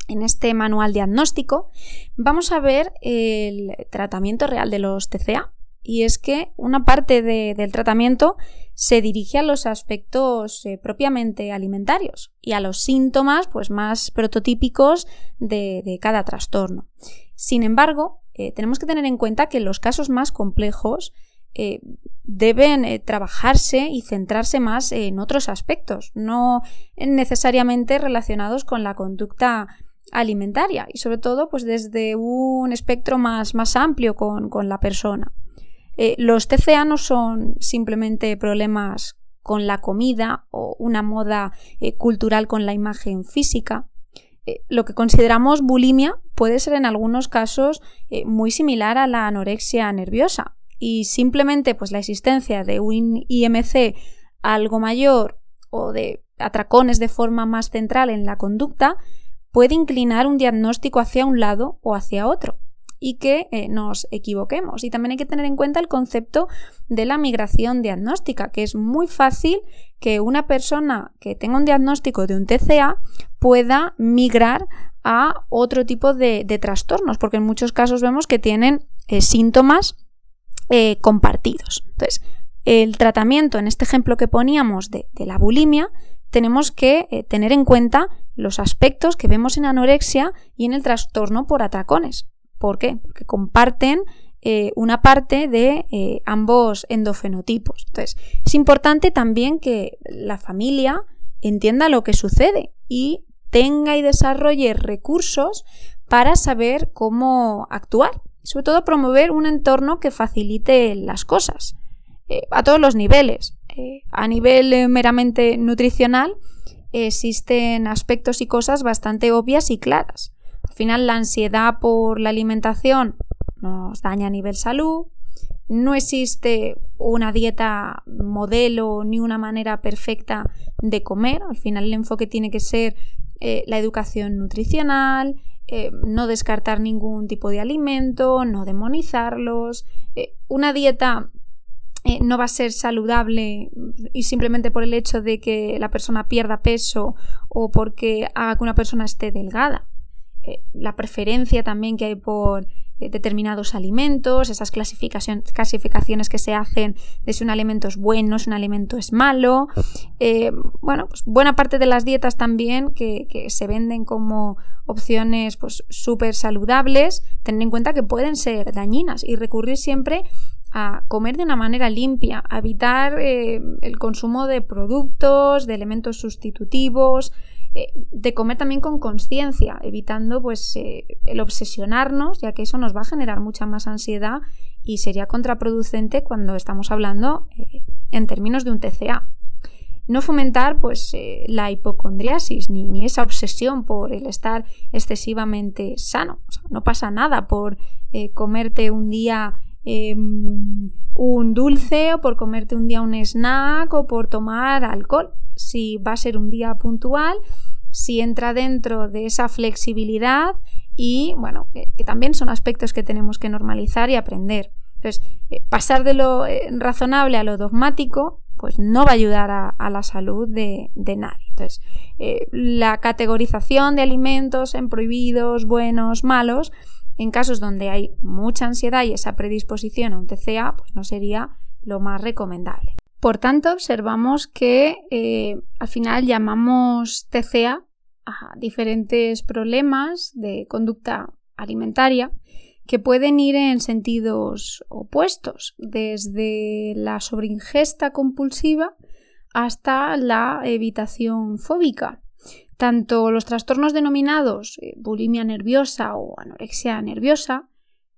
en 0.07 0.23
este 0.23 0.55
manual 0.55 0.93
diagnóstico, 0.93 1.71
vamos 2.17 2.53
a 2.53 2.61
ver 2.61 2.93
el 3.01 3.75
tratamiento 3.91 4.47
real 4.47 4.71
de 4.71 4.79
los 4.79 5.09
TCA. 5.09 5.53
Y 5.85 6.03
es 6.03 6.19
que 6.19 6.53
una 6.57 6.85
parte 6.85 7.23
del 7.23 7.71
tratamiento 7.71 8.37
se 8.73 9.03
dirige 9.03 9.39
a 9.39 9.43
los 9.43 9.67
aspectos 9.67 10.65
eh, 10.67 10.81
propiamente 10.83 11.53
alimentarios 11.53 12.33
y 12.41 12.53
a 12.53 12.61
los 12.61 12.79
síntomas 12.79 13.47
pues, 13.47 13.71
más 13.71 14.11
prototípicos 14.11 15.07
de, 15.39 15.99
cada 16.01 16.25
trastorno. 16.25 16.89
Sin 17.37 17.63
embargo, 17.63 18.23
eh, 18.33 18.53
tenemos 18.53 18.79
que 18.79 18.87
tener 18.87 19.05
en 19.05 19.19
cuenta 19.19 19.49
que 19.49 19.61
los 19.61 19.79
casos 19.79 20.09
más 20.09 20.33
complejos 20.33 21.13
eh, 21.55 21.81
deben 22.25 23.01
trabajarse 23.05 23.89
y 23.91 24.01
centrarse 24.01 24.59
más 24.59 24.91
en 24.91 25.21
otros 25.21 25.49
aspectos, 25.49 26.11
no 26.15 26.63
necesariamente 26.97 27.99
relacionados 27.99 28.65
con 28.65 28.83
la 28.83 28.95
conducta 28.95 29.69
alimentaria 30.11 30.87
y 30.93 30.99
sobre 30.99 31.19
todo 31.19 31.49
pues 31.49 31.65
desde 31.65 32.17
un 32.17 32.73
espectro 32.73 33.19
más 33.19 33.77
amplio 33.77 34.15
con, 34.15 34.69
la 34.69 34.81
persona. 34.81 35.33
Eh, 35.97 36.15
los 36.19 36.49
TCA 36.49 36.85
no 36.85 36.97
son 36.97 37.55
simplemente 37.61 38.37
problemas 38.37 39.17
con 39.43 39.67
la 39.67 39.79
comida 39.79 40.47
o 40.51 40.75
una 40.79 41.03
moda 41.03 41.53
cultural 41.99 42.47
con 42.47 42.65
la 42.65 42.73
imagen 42.73 43.25
física. 43.25 43.89
lo 44.69 44.85
que 44.85 44.95
consideramos 44.95 45.63
bulimia 45.63 46.21
puede 46.35 46.59
ser 46.59 46.75
en 46.75 46.87
algunos 46.87 47.29
casos 47.29 47.83
muy 48.27 48.51
similar 48.51 48.97
a 48.99 49.07
la 49.07 49.27
anorexia 49.27 49.93
nerviosa, 49.93 50.57
y 50.79 51.05
simplemente 51.05 51.75
pues 51.75 51.93
la 51.93 51.99
existencia 51.99 52.65
de 52.65 52.81
un 52.81 53.25
IMC 53.29 53.97
algo 54.43 54.81
mayor 54.81 55.41
o 55.71 55.93
de 55.93 56.23
atracones 56.39 56.99
de 56.99 57.09
forma 57.09 57.47
más 57.47 57.71
central 57.71 58.11
en 58.11 58.27
la 58.27 58.37
conducta 58.37 58.97
puede 59.51 59.75
inclinar 59.75 60.27
un 60.27 60.37
diagnóstico 60.37 61.01
hacia 61.01 61.25
un 61.25 61.41
lado 61.41 61.79
o 61.83 61.95
hacia 61.95 62.27
otro 62.27 62.59
y 63.07 63.19
que 63.19 63.49
eh, 63.53 63.69
nos 63.69 64.09
equivoquemos. 64.13 64.83
Y 64.83 64.89
también 64.89 65.11
hay 65.11 65.17
que 65.19 65.27
tener 65.27 65.45
en 65.45 65.57
cuenta 65.57 65.79
el 65.79 65.89
concepto 65.89 66.49
de 66.89 67.05
la 67.05 67.19
migración 67.19 67.83
diagnóstica, 67.83 68.51
que 68.51 68.63
es 68.63 68.77
muy 68.77 69.09
fácil 69.09 69.61
que 70.01 70.21
una 70.21 70.47
persona 70.47 71.13
que 71.21 71.35
tenga 71.35 71.59
un 71.59 71.67
diagnóstico 71.67 72.27
de 72.27 72.35
un 72.35 72.47
TCA 72.47 72.97
pueda 73.39 73.95
migrar 73.99 74.67
a 75.03 75.45
otro 75.51 75.85
tipo 75.85 76.15
de, 76.15 76.47
trastornos, 76.63 77.19
porque 77.19 77.37
en 77.37 77.43
muchos 77.43 77.75
casos 77.75 78.01
vemos 78.01 78.27
que 78.27 78.39
tienen 78.39 78.89
eh, 79.09 79.21
síntomas 79.21 79.97
eh, 80.71 80.97
compartidos. 81.03 81.85
Entonces, 81.91 82.23
el 82.65 82.97
tratamiento, 82.97 83.59
en 83.59 83.67
este 83.67 83.85
ejemplo 83.85 84.17
que 84.17 84.29
poníamos 84.29 84.91
de, 84.91 85.09
la 85.19 85.37
bulimia, 85.37 85.91
tenemos 86.31 86.73
que 86.73 87.27
tener 87.29 87.53
en 87.53 87.67
cuenta 87.67 88.09
los 88.35 88.59
aspectos 88.59 89.17
que 89.17 89.29
vemos 89.29 89.59
en 89.59 89.67
anorexia 89.67 90.33
y 90.57 90.65
en 90.65 90.73
el 90.73 90.83
trastorno 90.83 91.47
por 91.47 91.63
atracones. 91.63 92.31
¿Por 92.65 92.79
qué? 92.79 92.97
Porque 93.03 93.27
comparten 93.27 94.01
eh, 94.41 94.73
una 94.75 95.03
parte 95.03 95.49
de 95.49 95.85
ambos 96.25 96.87
endofenotipos. 96.89 97.85
Entonces, 97.89 98.17
es 98.45 98.55
importante 98.55 99.11
también 99.11 99.59
que 99.59 99.99
la 100.05 100.39
familia 100.39 101.03
entienda 101.43 101.91
lo 101.91 102.03
que 102.03 102.15
sucede 102.15 102.73
y 102.89 103.25
tenga 103.51 103.97
y 103.97 104.03
desarrolle 104.03 104.75
recursos 104.75 105.65
para 106.09 106.37
saber 106.37 106.91
cómo 106.93 107.67
actuar. 107.71 108.23
Sobre 108.43 108.65
todo 108.65 108.85
promover 108.85 109.31
un 109.31 109.47
entorno 109.47 110.01
que 110.01 110.11
facilite 110.11 110.95
las 110.95 111.25
cosas 111.25 111.77
eh, 112.29 112.43
a 112.51 112.63
todos 112.63 112.81
los 112.81 112.95
niveles. 112.95 113.57
Eh, 113.77 114.03
a 114.11 114.27
nivel 114.27 114.73
eh, 114.73 114.89
meramente 114.89 115.57
nutricional 115.57 116.35
existen 116.93 117.87
aspectos 117.87 118.41
y 118.41 118.47
cosas 118.47 118.83
bastante 118.83 119.33
obvias 119.33 119.71
y 119.71 119.79
claras. 119.79 120.34
Al 120.69 120.75
final 120.75 121.07
la 121.07 121.17
ansiedad 121.17 121.79
por 121.81 122.21
la 122.21 122.31
alimentación 122.31 123.17
nos 123.61 124.03
daña 124.03 124.27
a 124.27 124.31
nivel 124.31 124.57
salud, 124.57 125.07
no 125.69 125.95
existe 125.95 126.77
una 126.99 127.33
dieta 127.33 128.03
modelo 128.07 129.03
ni 129.05 129.21
una 129.21 129.39
manera 129.39 129.81
perfecta 129.81 130.51
de 130.83 131.03
comer. 131.03 131.43
Al 131.49 131.57
final 131.57 131.85
el 131.85 131.95
enfoque 131.95 132.27
tiene 132.27 132.51
que 132.51 132.61
ser 132.61 132.97
eh, 133.41 133.65
la 133.67 133.79
educación 133.79 134.37
nutricional, 134.37 135.37
eh, 135.67 135.91
no 136.07 136.27
descartar 136.27 136.81
ningún 136.81 137.29
tipo 137.29 137.49
de 137.49 137.61
alimento, 137.61 138.45
no 138.45 138.65
demonizarlos. 138.65 139.87
Eh, 140.15 140.37
una 140.49 140.73
dieta 140.73 141.31
no 142.21 142.37
va 142.37 142.45
a 142.45 142.49
ser 142.49 142.71
saludable 142.71 143.71
y 144.13 144.25
simplemente 144.25 144.71
por 144.71 144.83
el 144.83 144.93
hecho 144.93 145.23
de 145.23 145.41
que 145.41 145.79
la 145.79 145.91
persona 145.91 146.29
pierda 146.29 146.61
peso 146.61 147.15
o 147.49 147.71
porque 147.71 148.29
haga 148.35 148.59
que 148.59 148.63
una 148.63 148.75
persona 148.75 149.07
esté 149.07 149.33
delgada. 149.33 149.89
La 150.73 150.97
preferencia 150.97 151.63
también 151.63 151.97
que 151.97 152.07
hay 152.07 152.15
por 152.15 152.67
eh, 153.01 153.11
determinados 153.11 153.75
alimentos, 153.75 154.51
esas 154.51 154.71
clasificaciones 154.71 156.29
que 156.29 156.39
se 156.39 156.55
hacen 156.55 156.95
de 157.25 157.33
si 157.33 157.43
un 157.43 157.51
alimento 157.51 157.89
es 157.89 157.97
bueno, 157.97 158.39
si 158.39 158.49
un 158.49 158.55
alimento 158.55 158.97
es 158.97 159.13
malo. 159.13 159.67
Eh, 160.21 160.53
bueno, 160.81 161.09
pues 161.09 161.25
buena 161.25 161.57
parte 161.57 161.81
de 161.81 161.87
las 161.87 162.05
dietas 162.05 162.37
también 162.37 162.95
que, 162.95 163.27
se 163.49 163.67
venden 163.67 164.05
como 164.05 164.57
opciones 164.87 165.57
pues 165.57 165.83
súper 165.89 166.37
saludables, 166.37 167.25
tener 167.43 167.63
en 167.63 167.71
cuenta 167.71 167.95
que 167.95 168.05
pueden 168.05 168.37
ser 168.37 168.73
dañinas 168.73 169.25
y 169.25 169.35
recurrir 169.35 169.77
siempre 169.77 170.23
a 170.71 171.03
comer 171.09 171.37
de 171.37 171.43
una 171.43 171.57
manera 171.57 171.91
limpia, 171.91 172.45
a 172.49 172.59
evitar 172.59 173.19
eh, 173.19 173.61
el 173.83 173.99
consumo 173.99 174.47
de 174.47 174.61
productos, 174.61 175.67
de 175.67 175.75
elementos 175.75 176.19
sustitutivos, 176.21 177.33
eh, 177.77 177.93
de 178.13 178.35
comer 178.35 178.57
también 178.57 178.81
con 178.81 179.01
conciencia, 179.01 179.81
evitando 179.83 180.41
pues 180.41 180.77
eh, 180.77 181.19
el 181.25 181.41
obsesionarnos, 181.41 182.41
ya 182.41 182.53
que 182.53 182.63
eso 182.63 182.79
nos 182.79 182.95
va 182.95 183.01
a 183.01 183.05
generar 183.05 183.41
mucha 183.41 183.67
más 183.67 183.89
ansiedad 183.89 184.43
y 184.85 184.99
sería 184.99 185.27
contraproducente 185.27 186.23
cuando 186.23 186.55
estamos 186.55 186.93
hablando 186.93 187.49
eh, 187.59 187.83
en 188.13 188.29
términos 188.29 188.65
de 188.65 188.71
un 188.71 188.79
TCA. 188.79 189.29
No 190.07 190.23
fomentar 190.23 190.79
pues 190.81 191.17
la 191.49 191.71
hipocondriasis 191.71 192.69
ni, 192.69 192.91
ni, 192.91 193.07
esa 193.07 193.23
obsesión 193.23 193.87
por 193.87 194.13
el 194.13 194.27
estar 194.27 194.67
excesivamente 194.93 195.95
sano. 195.97 196.43
no 196.69 196.85
pasa 196.85 197.11
nada 197.11 197.49
por 197.49 197.79
comerte 198.35 198.91
un 198.91 199.09
día 199.09 199.55
em, 199.85 200.91
un 201.15 201.55
dulce 201.55 202.15
o 202.15 202.21
por 202.21 202.37
comerte 202.37 202.75
un 202.77 202.89
día 202.89 203.03
un 203.03 203.15
snack 203.15 203.93
o 203.95 204.07
por 204.07 204.29
tomar 204.29 204.85
alcohol 204.85 205.35
si 205.57 205.99
va 205.99 206.13
a 206.13 206.17
ser 206.17 206.37
un 206.37 206.51
día 206.51 206.75
puntual, 206.77 207.37
si 207.91 208.21
entra 208.21 208.55
dentro 208.55 209.09
de 209.09 209.27
esa 209.27 209.49
flexibilidad 209.49 210.55
y, 210.97 211.35
bueno, 211.37 211.69
que, 211.73 211.89
también 212.05 212.35
son 212.35 212.49
aspectos 212.49 212.93
que 212.93 213.03
tenemos 213.03 213.39
que 213.39 213.49
normalizar 213.49 214.11
y 214.11 214.17
aprender. 214.17 214.73
Entonces, 214.97 215.23
eh, 215.51 215.65
pasar 215.69 216.05
de 216.05 216.15
lo 216.15 216.47
eh, 216.47 216.69
razonable 216.73 217.37
a 217.37 217.45
lo 217.45 217.57
dogmático, 217.57 218.41
pues 218.57 218.79
no 218.79 219.05
va 219.05 219.11
a 219.11 219.15
ayudar 219.15 219.51
a, 219.51 219.91
la 219.91 220.03
salud 220.03 220.49
de, 220.49 220.91
nadie. 220.95 221.45
Entonces, 221.51 221.83
eh, 222.19 222.47
la 222.51 222.99
categorización 222.99 223.97
de 223.97 224.03
alimentos 224.03 224.75
en 224.75 224.89
prohibidos, 224.89 225.67
buenos, 225.67 226.25
malos, 226.25 226.73
en 227.17 227.31
casos 227.31 227.61
donde 227.61 227.91
hay 227.91 228.11
mucha 228.21 228.67
ansiedad 228.67 229.05
y 229.05 229.13
esa 229.13 229.37
predisposición 229.37 230.13
a 230.13 230.19
un 230.19 230.27
TCA, 230.27 230.75
pues 230.77 230.95
no 230.95 231.05
sería 231.05 231.59
lo 231.83 232.01
más 232.01 232.21
recomendable. 232.21 232.97
Por 233.21 233.39
tanto, 233.39 233.73
observamos 233.73 234.47
que 234.47 234.97
eh, 235.11 235.57
al 235.79 235.89
final 235.89 236.27
llamamos 236.27 237.27
TCA 237.31 237.85
a 238.27 238.53
diferentes 238.57 239.43
problemas 239.43 240.33
de 240.35 240.67
conducta 240.69 241.33
alimentaria 241.57 242.33
que 242.87 242.99
pueden 242.99 243.41
ir 243.41 243.57
en 243.57 243.81
sentidos 243.81 244.85
opuestos, 244.89 245.75
desde 245.79 246.93
la 246.97 247.21
sobreingesta 247.21 248.11
compulsiva 248.11 248.95
hasta 249.55 250.17
la 250.17 250.61
evitación 250.65 251.59
fóbica. 251.59 252.24
Tanto 252.77 253.31
los 253.31 253.45
trastornos 253.45 253.93
denominados 253.93 254.79
eh, 254.83 254.95
bulimia 254.97 255.45
nerviosa 255.45 256.17
o 256.17 256.39
anorexia 256.39 257.01
nerviosa 257.03 257.69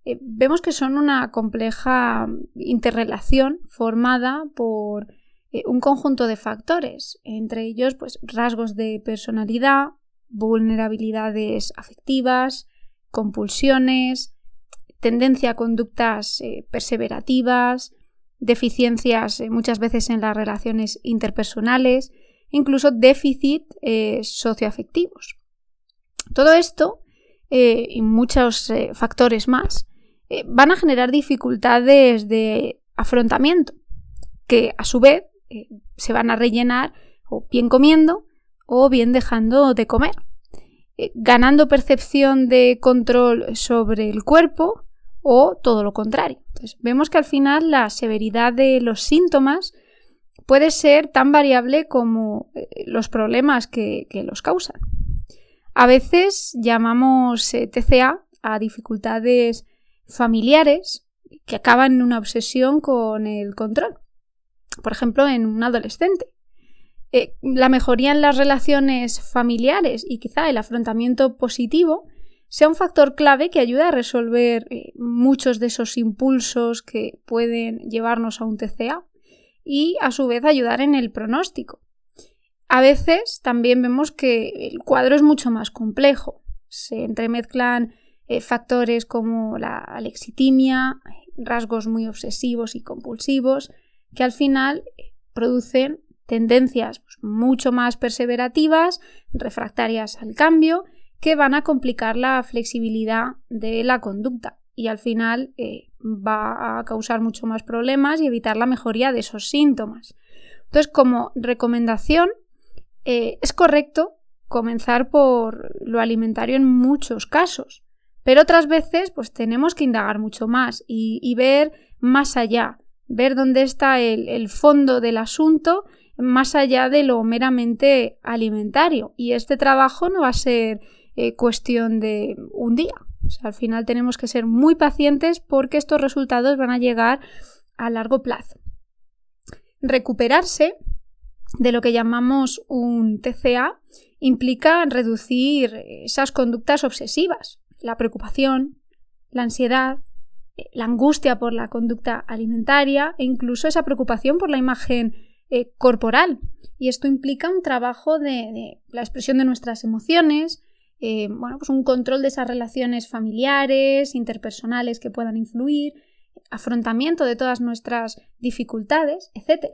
eh, 0.04 0.18
vemos 0.20 0.62
que 0.62 0.72
son 0.72 0.96
una 0.96 1.30
compleja 1.30 2.26
interrelación 2.54 3.60
formada 3.66 4.44
por 4.54 5.08
eh, 5.52 5.62
un 5.66 5.80
conjunto 5.80 6.26
de 6.26 6.36
factores, 6.36 7.20
entre 7.22 7.64
ellos 7.64 7.94
pues, 7.96 8.18
rasgos 8.22 8.76
de 8.76 9.02
personalidad, 9.04 9.88
vulnerabilidades 10.28 11.72
afectivas, 11.76 12.66
compulsiones, 13.10 14.34
tendencia 15.00 15.50
a 15.50 15.54
conductas 15.54 16.42
perseverativas, 16.70 17.94
deficiencias 18.38 19.40
muchas 19.50 19.78
veces 19.78 20.10
en 20.10 20.22
las 20.22 20.36
relaciones 20.36 20.98
interpersonales, 21.02 22.10
incluso 22.50 22.90
déficit 22.90 23.64
socioafectivos. 24.22 25.38
Todo 26.34 26.52
esto 26.54 27.00
y 27.50 28.02
muchos 28.02 28.72
factores 28.94 29.48
más 29.48 29.86
eh, 30.28 30.44
van 30.46 30.72
a 30.72 30.76
generar 30.76 31.10
dificultades 31.10 32.28
de 32.28 32.80
afrontamiento, 32.96 33.74
que 34.46 34.74
a 34.76 34.84
su 34.84 34.98
vez 34.98 35.24
eh, 35.50 35.68
se 35.96 36.12
van 36.12 36.30
a 36.30 36.36
rellenar 36.36 36.94
o 37.28 37.46
bien 37.50 37.68
comiendo 37.68 38.24
o 38.66 38.88
bien 38.88 39.12
dejando 39.12 39.74
de 39.74 39.86
comer, 39.86 40.16
eh, 40.96 41.12
ganando 41.14 41.68
percepción 41.68 42.48
de 42.48 42.78
control 42.80 43.54
sobre 43.54 44.10
el 44.10 44.24
cuerpo 44.24 44.84
o 45.22 45.56
todo 45.62 45.84
lo 45.84 45.92
contrario. 45.92 46.40
Vemos 46.80 47.08
que 47.08 47.18
al 47.18 47.24
final 47.24 47.70
la 47.70 47.88
severidad 47.90 48.52
de 48.52 48.80
los 48.80 49.02
síntomas 49.02 49.74
puede 50.46 50.70
ser 50.70 51.08
tan 51.08 51.32
variable 51.32 51.86
como 51.88 52.50
los 52.86 53.08
problemas 53.08 53.66
que, 53.66 54.06
los 54.24 54.42
causan. 54.42 54.80
A 55.74 55.86
veces 55.86 56.56
llamamos 56.58 57.50
TCA 57.50 58.24
a 58.42 58.58
dificultades 58.58 59.66
familiares 60.08 61.06
que 61.44 61.56
acaban 61.56 61.96
en 61.96 62.02
una 62.02 62.18
obsesión 62.18 62.80
con 62.80 63.26
el 63.26 63.54
control. 63.54 63.98
Por 64.82 64.92
ejemplo, 64.92 65.26
en 65.26 65.46
un 65.46 65.62
adolescente. 65.62 66.26
Eh, 67.12 67.34
la 67.42 67.68
mejoría 67.68 68.12
en 68.12 68.20
las 68.20 68.36
relaciones 68.36 69.20
familiares 69.20 70.04
y 70.08 70.18
quizá 70.18 70.48
el 70.50 70.58
afrontamiento 70.58 71.36
positivo 71.36 72.04
sea 72.48 72.68
un 72.68 72.74
factor 72.74 73.14
clave 73.14 73.50
que 73.50 73.60
ayude 73.60 73.82
a 73.82 73.90
resolver 73.90 74.66
eh, 74.70 74.92
muchos 74.96 75.58
de 75.58 75.66
esos 75.66 75.96
impulsos 75.96 76.82
que 76.82 77.18
pueden 77.24 77.78
llevarnos 77.90 78.40
a 78.40 78.44
un 78.44 78.56
TCA 78.56 79.04
y 79.66 79.96
a 80.00 80.12
su 80.12 80.28
vez 80.28 80.44
ayudar 80.44 80.80
en 80.80 80.94
el 80.94 81.10
pronóstico. 81.10 81.80
A 82.68 82.80
veces 82.80 83.40
también 83.42 83.82
vemos 83.82 84.12
que 84.12 84.68
el 84.68 84.78
cuadro 84.78 85.16
es 85.16 85.22
mucho 85.22 85.50
más 85.50 85.70
complejo. 85.70 86.42
Se 86.68 87.04
entremezclan 87.04 87.92
eh, 88.28 88.40
factores 88.40 89.04
como 89.06 89.58
la 89.58 89.78
alexitimia, 89.78 91.00
rasgos 91.36 91.88
muy 91.88 92.06
obsesivos 92.06 92.76
y 92.76 92.82
compulsivos, 92.82 93.72
que 94.14 94.24
al 94.24 94.32
final 94.32 94.84
eh, 94.96 95.12
producen 95.32 96.00
tendencias 96.26 97.00
pues, 97.00 97.18
mucho 97.22 97.72
más 97.72 97.96
perseverativas, 97.96 99.00
refractarias 99.32 100.16
al 100.22 100.34
cambio, 100.34 100.84
que 101.20 101.34
van 101.34 101.54
a 101.54 101.62
complicar 101.62 102.16
la 102.16 102.42
flexibilidad 102.42 103.36
de 103.48 103.82
la 103.84 104.00
conducta 104.00 104.58
y 104.74 104.88
al 104.88 104.98
final 104.98 105.54
eh, 105.56 105.85
va 106.00 106.78
a 106.78 106.84
causar 106.84 107.20
mucho 107.20 107.46
más 107.46 107.62
problemas 107.62 108.20
y 108.20 108.26
evitar 108.26 108.56
la 108.56 108.66
mejoría 108.66 109.12
de 109.12 109.20
esos 109.20 109.48
síntomas. 109.48 110.14
Entonces, 110.66 110.88
como 110.92 111.32
recomendación, 111.34 112.28
es 113.04 113.52
correcto 113.52 114.14
comenzar 114.48 115.10
por 115.10 115.72
lo 115.80 116.00
alimentario 116.00 116.56
en 116.56 116.64
muchos 116.64 117.26
casos, 117.26 117.84
pero 118.26 118.42
otras 118.42 118.66
veces, 118.66 119.12
pues 119.12 119.32
tenemos 119.32 119.76
que 119.76 119.84
indagar 119.84 120.18
mucho 120.18 120.48
más 120.48 120.82
y, 120.88 121.32
ver 121.36 121.70
más 122.00 122.36
allá, 122.36 122.80
ver 123.06 123.36
dónde 123.36 123.62
está 123.62 124.00
el, 124.00 124.48
fondo 124.48 125.00
del 125.00 125.16
asunto, 125.16 125.84
más 126.18 126.56
allá 126.56 126.88
de 126.88 127.04
lo 127.04 127.22
meramente 127.22 128.18
alimentario. 128.24 129.12
Y 129.16 129.30
este 129.30 129.56
trabajo 129.56 130.08
no 130.08 130.22
va 130.22 130.30
a 130.30 130.32
ser 130.32 130.80
eh, 131.14 131.36
cuestión 131.36 132.00
de 132.00 132.34
un 132.50 132.74
día. 132.74 132.94
Al 133.42 133.54
final 133.54 133.86
tenemos 133.86 134.16
que 134.16 134.28
ser 134.28 134.46
muy 134.46 134.74
pacientes 134.74 135.40
porque 135.40 135.76
estos 135.76 136.00
resultados 136.00 136.56
van 136.56 136.70
a 136.70 136.78
llegar 136.78 137.20
a 137.76 137.90
largo 137.90 138.22
plazo. 138.22 138.60
Recuperarse 139.80 140.74
de 141.58 141.72
lo 141.72 141.80
que 141.80 141.92
llamamos 141.92 142.62
un 142.68 143.20
TCA 143.20 143.80
implica 144.18 144.84
reducir 144.86 145.74
esas 146.04 146.32
conductas 146.32 146.84
obsesivas 146.84 147.60
la 147.80 147.96
preocupación, 147.96 148.78
la 149.30 149.42
ansiedad, 149.42 149.98
eh, 150.56 150.64
la 150.72 150.84
angustia 150.84 151.38
por 151.38 151.52
la 151.52 151.68
conducta 151.68 152.18
alimentaria 152.18 153.14
e 153.18 153.24
incluso 153.24 153.68
esa 153.68 153.84
preocupación 153.84 154.38
por 154.38 154.50
la 154.50 154.58
imagen 154.58 155.14
eh, 155.50 155.72
corporal. 155.78 156.40
Y 156.78 156.88
esto 156.88 157.06
implica 157.06 157.48
un 157.48 157.62
trabajo 157.62 158.18
de, 158.18 158.80
la 158.88 159.00
expresión 159.00 159.38
de 159.38 159.44
nuestras 159.44 159.84
emociones, 159.84 160.62
eh, 161.00 161.28
bueno, 161.30 161.58
pues 161.58 161.68
un 161.68 161.82
control 161.82 162.22
de 162.22 162.28
esas 162.28 162.48
relaciones 162.48 163.08
familiares, 163.08 164.14
interpersonales 164.14 165.00
que 165.00 165.10
puedan 165.10 165.36
influir, 165.36 165.92
afrontamiento 166.50 167.24
de 167.24 167.36
todas 167.36 167.60
nuestras 167.60 168.20
dificultades, 168.38 169.30
etc. 169.34 169.66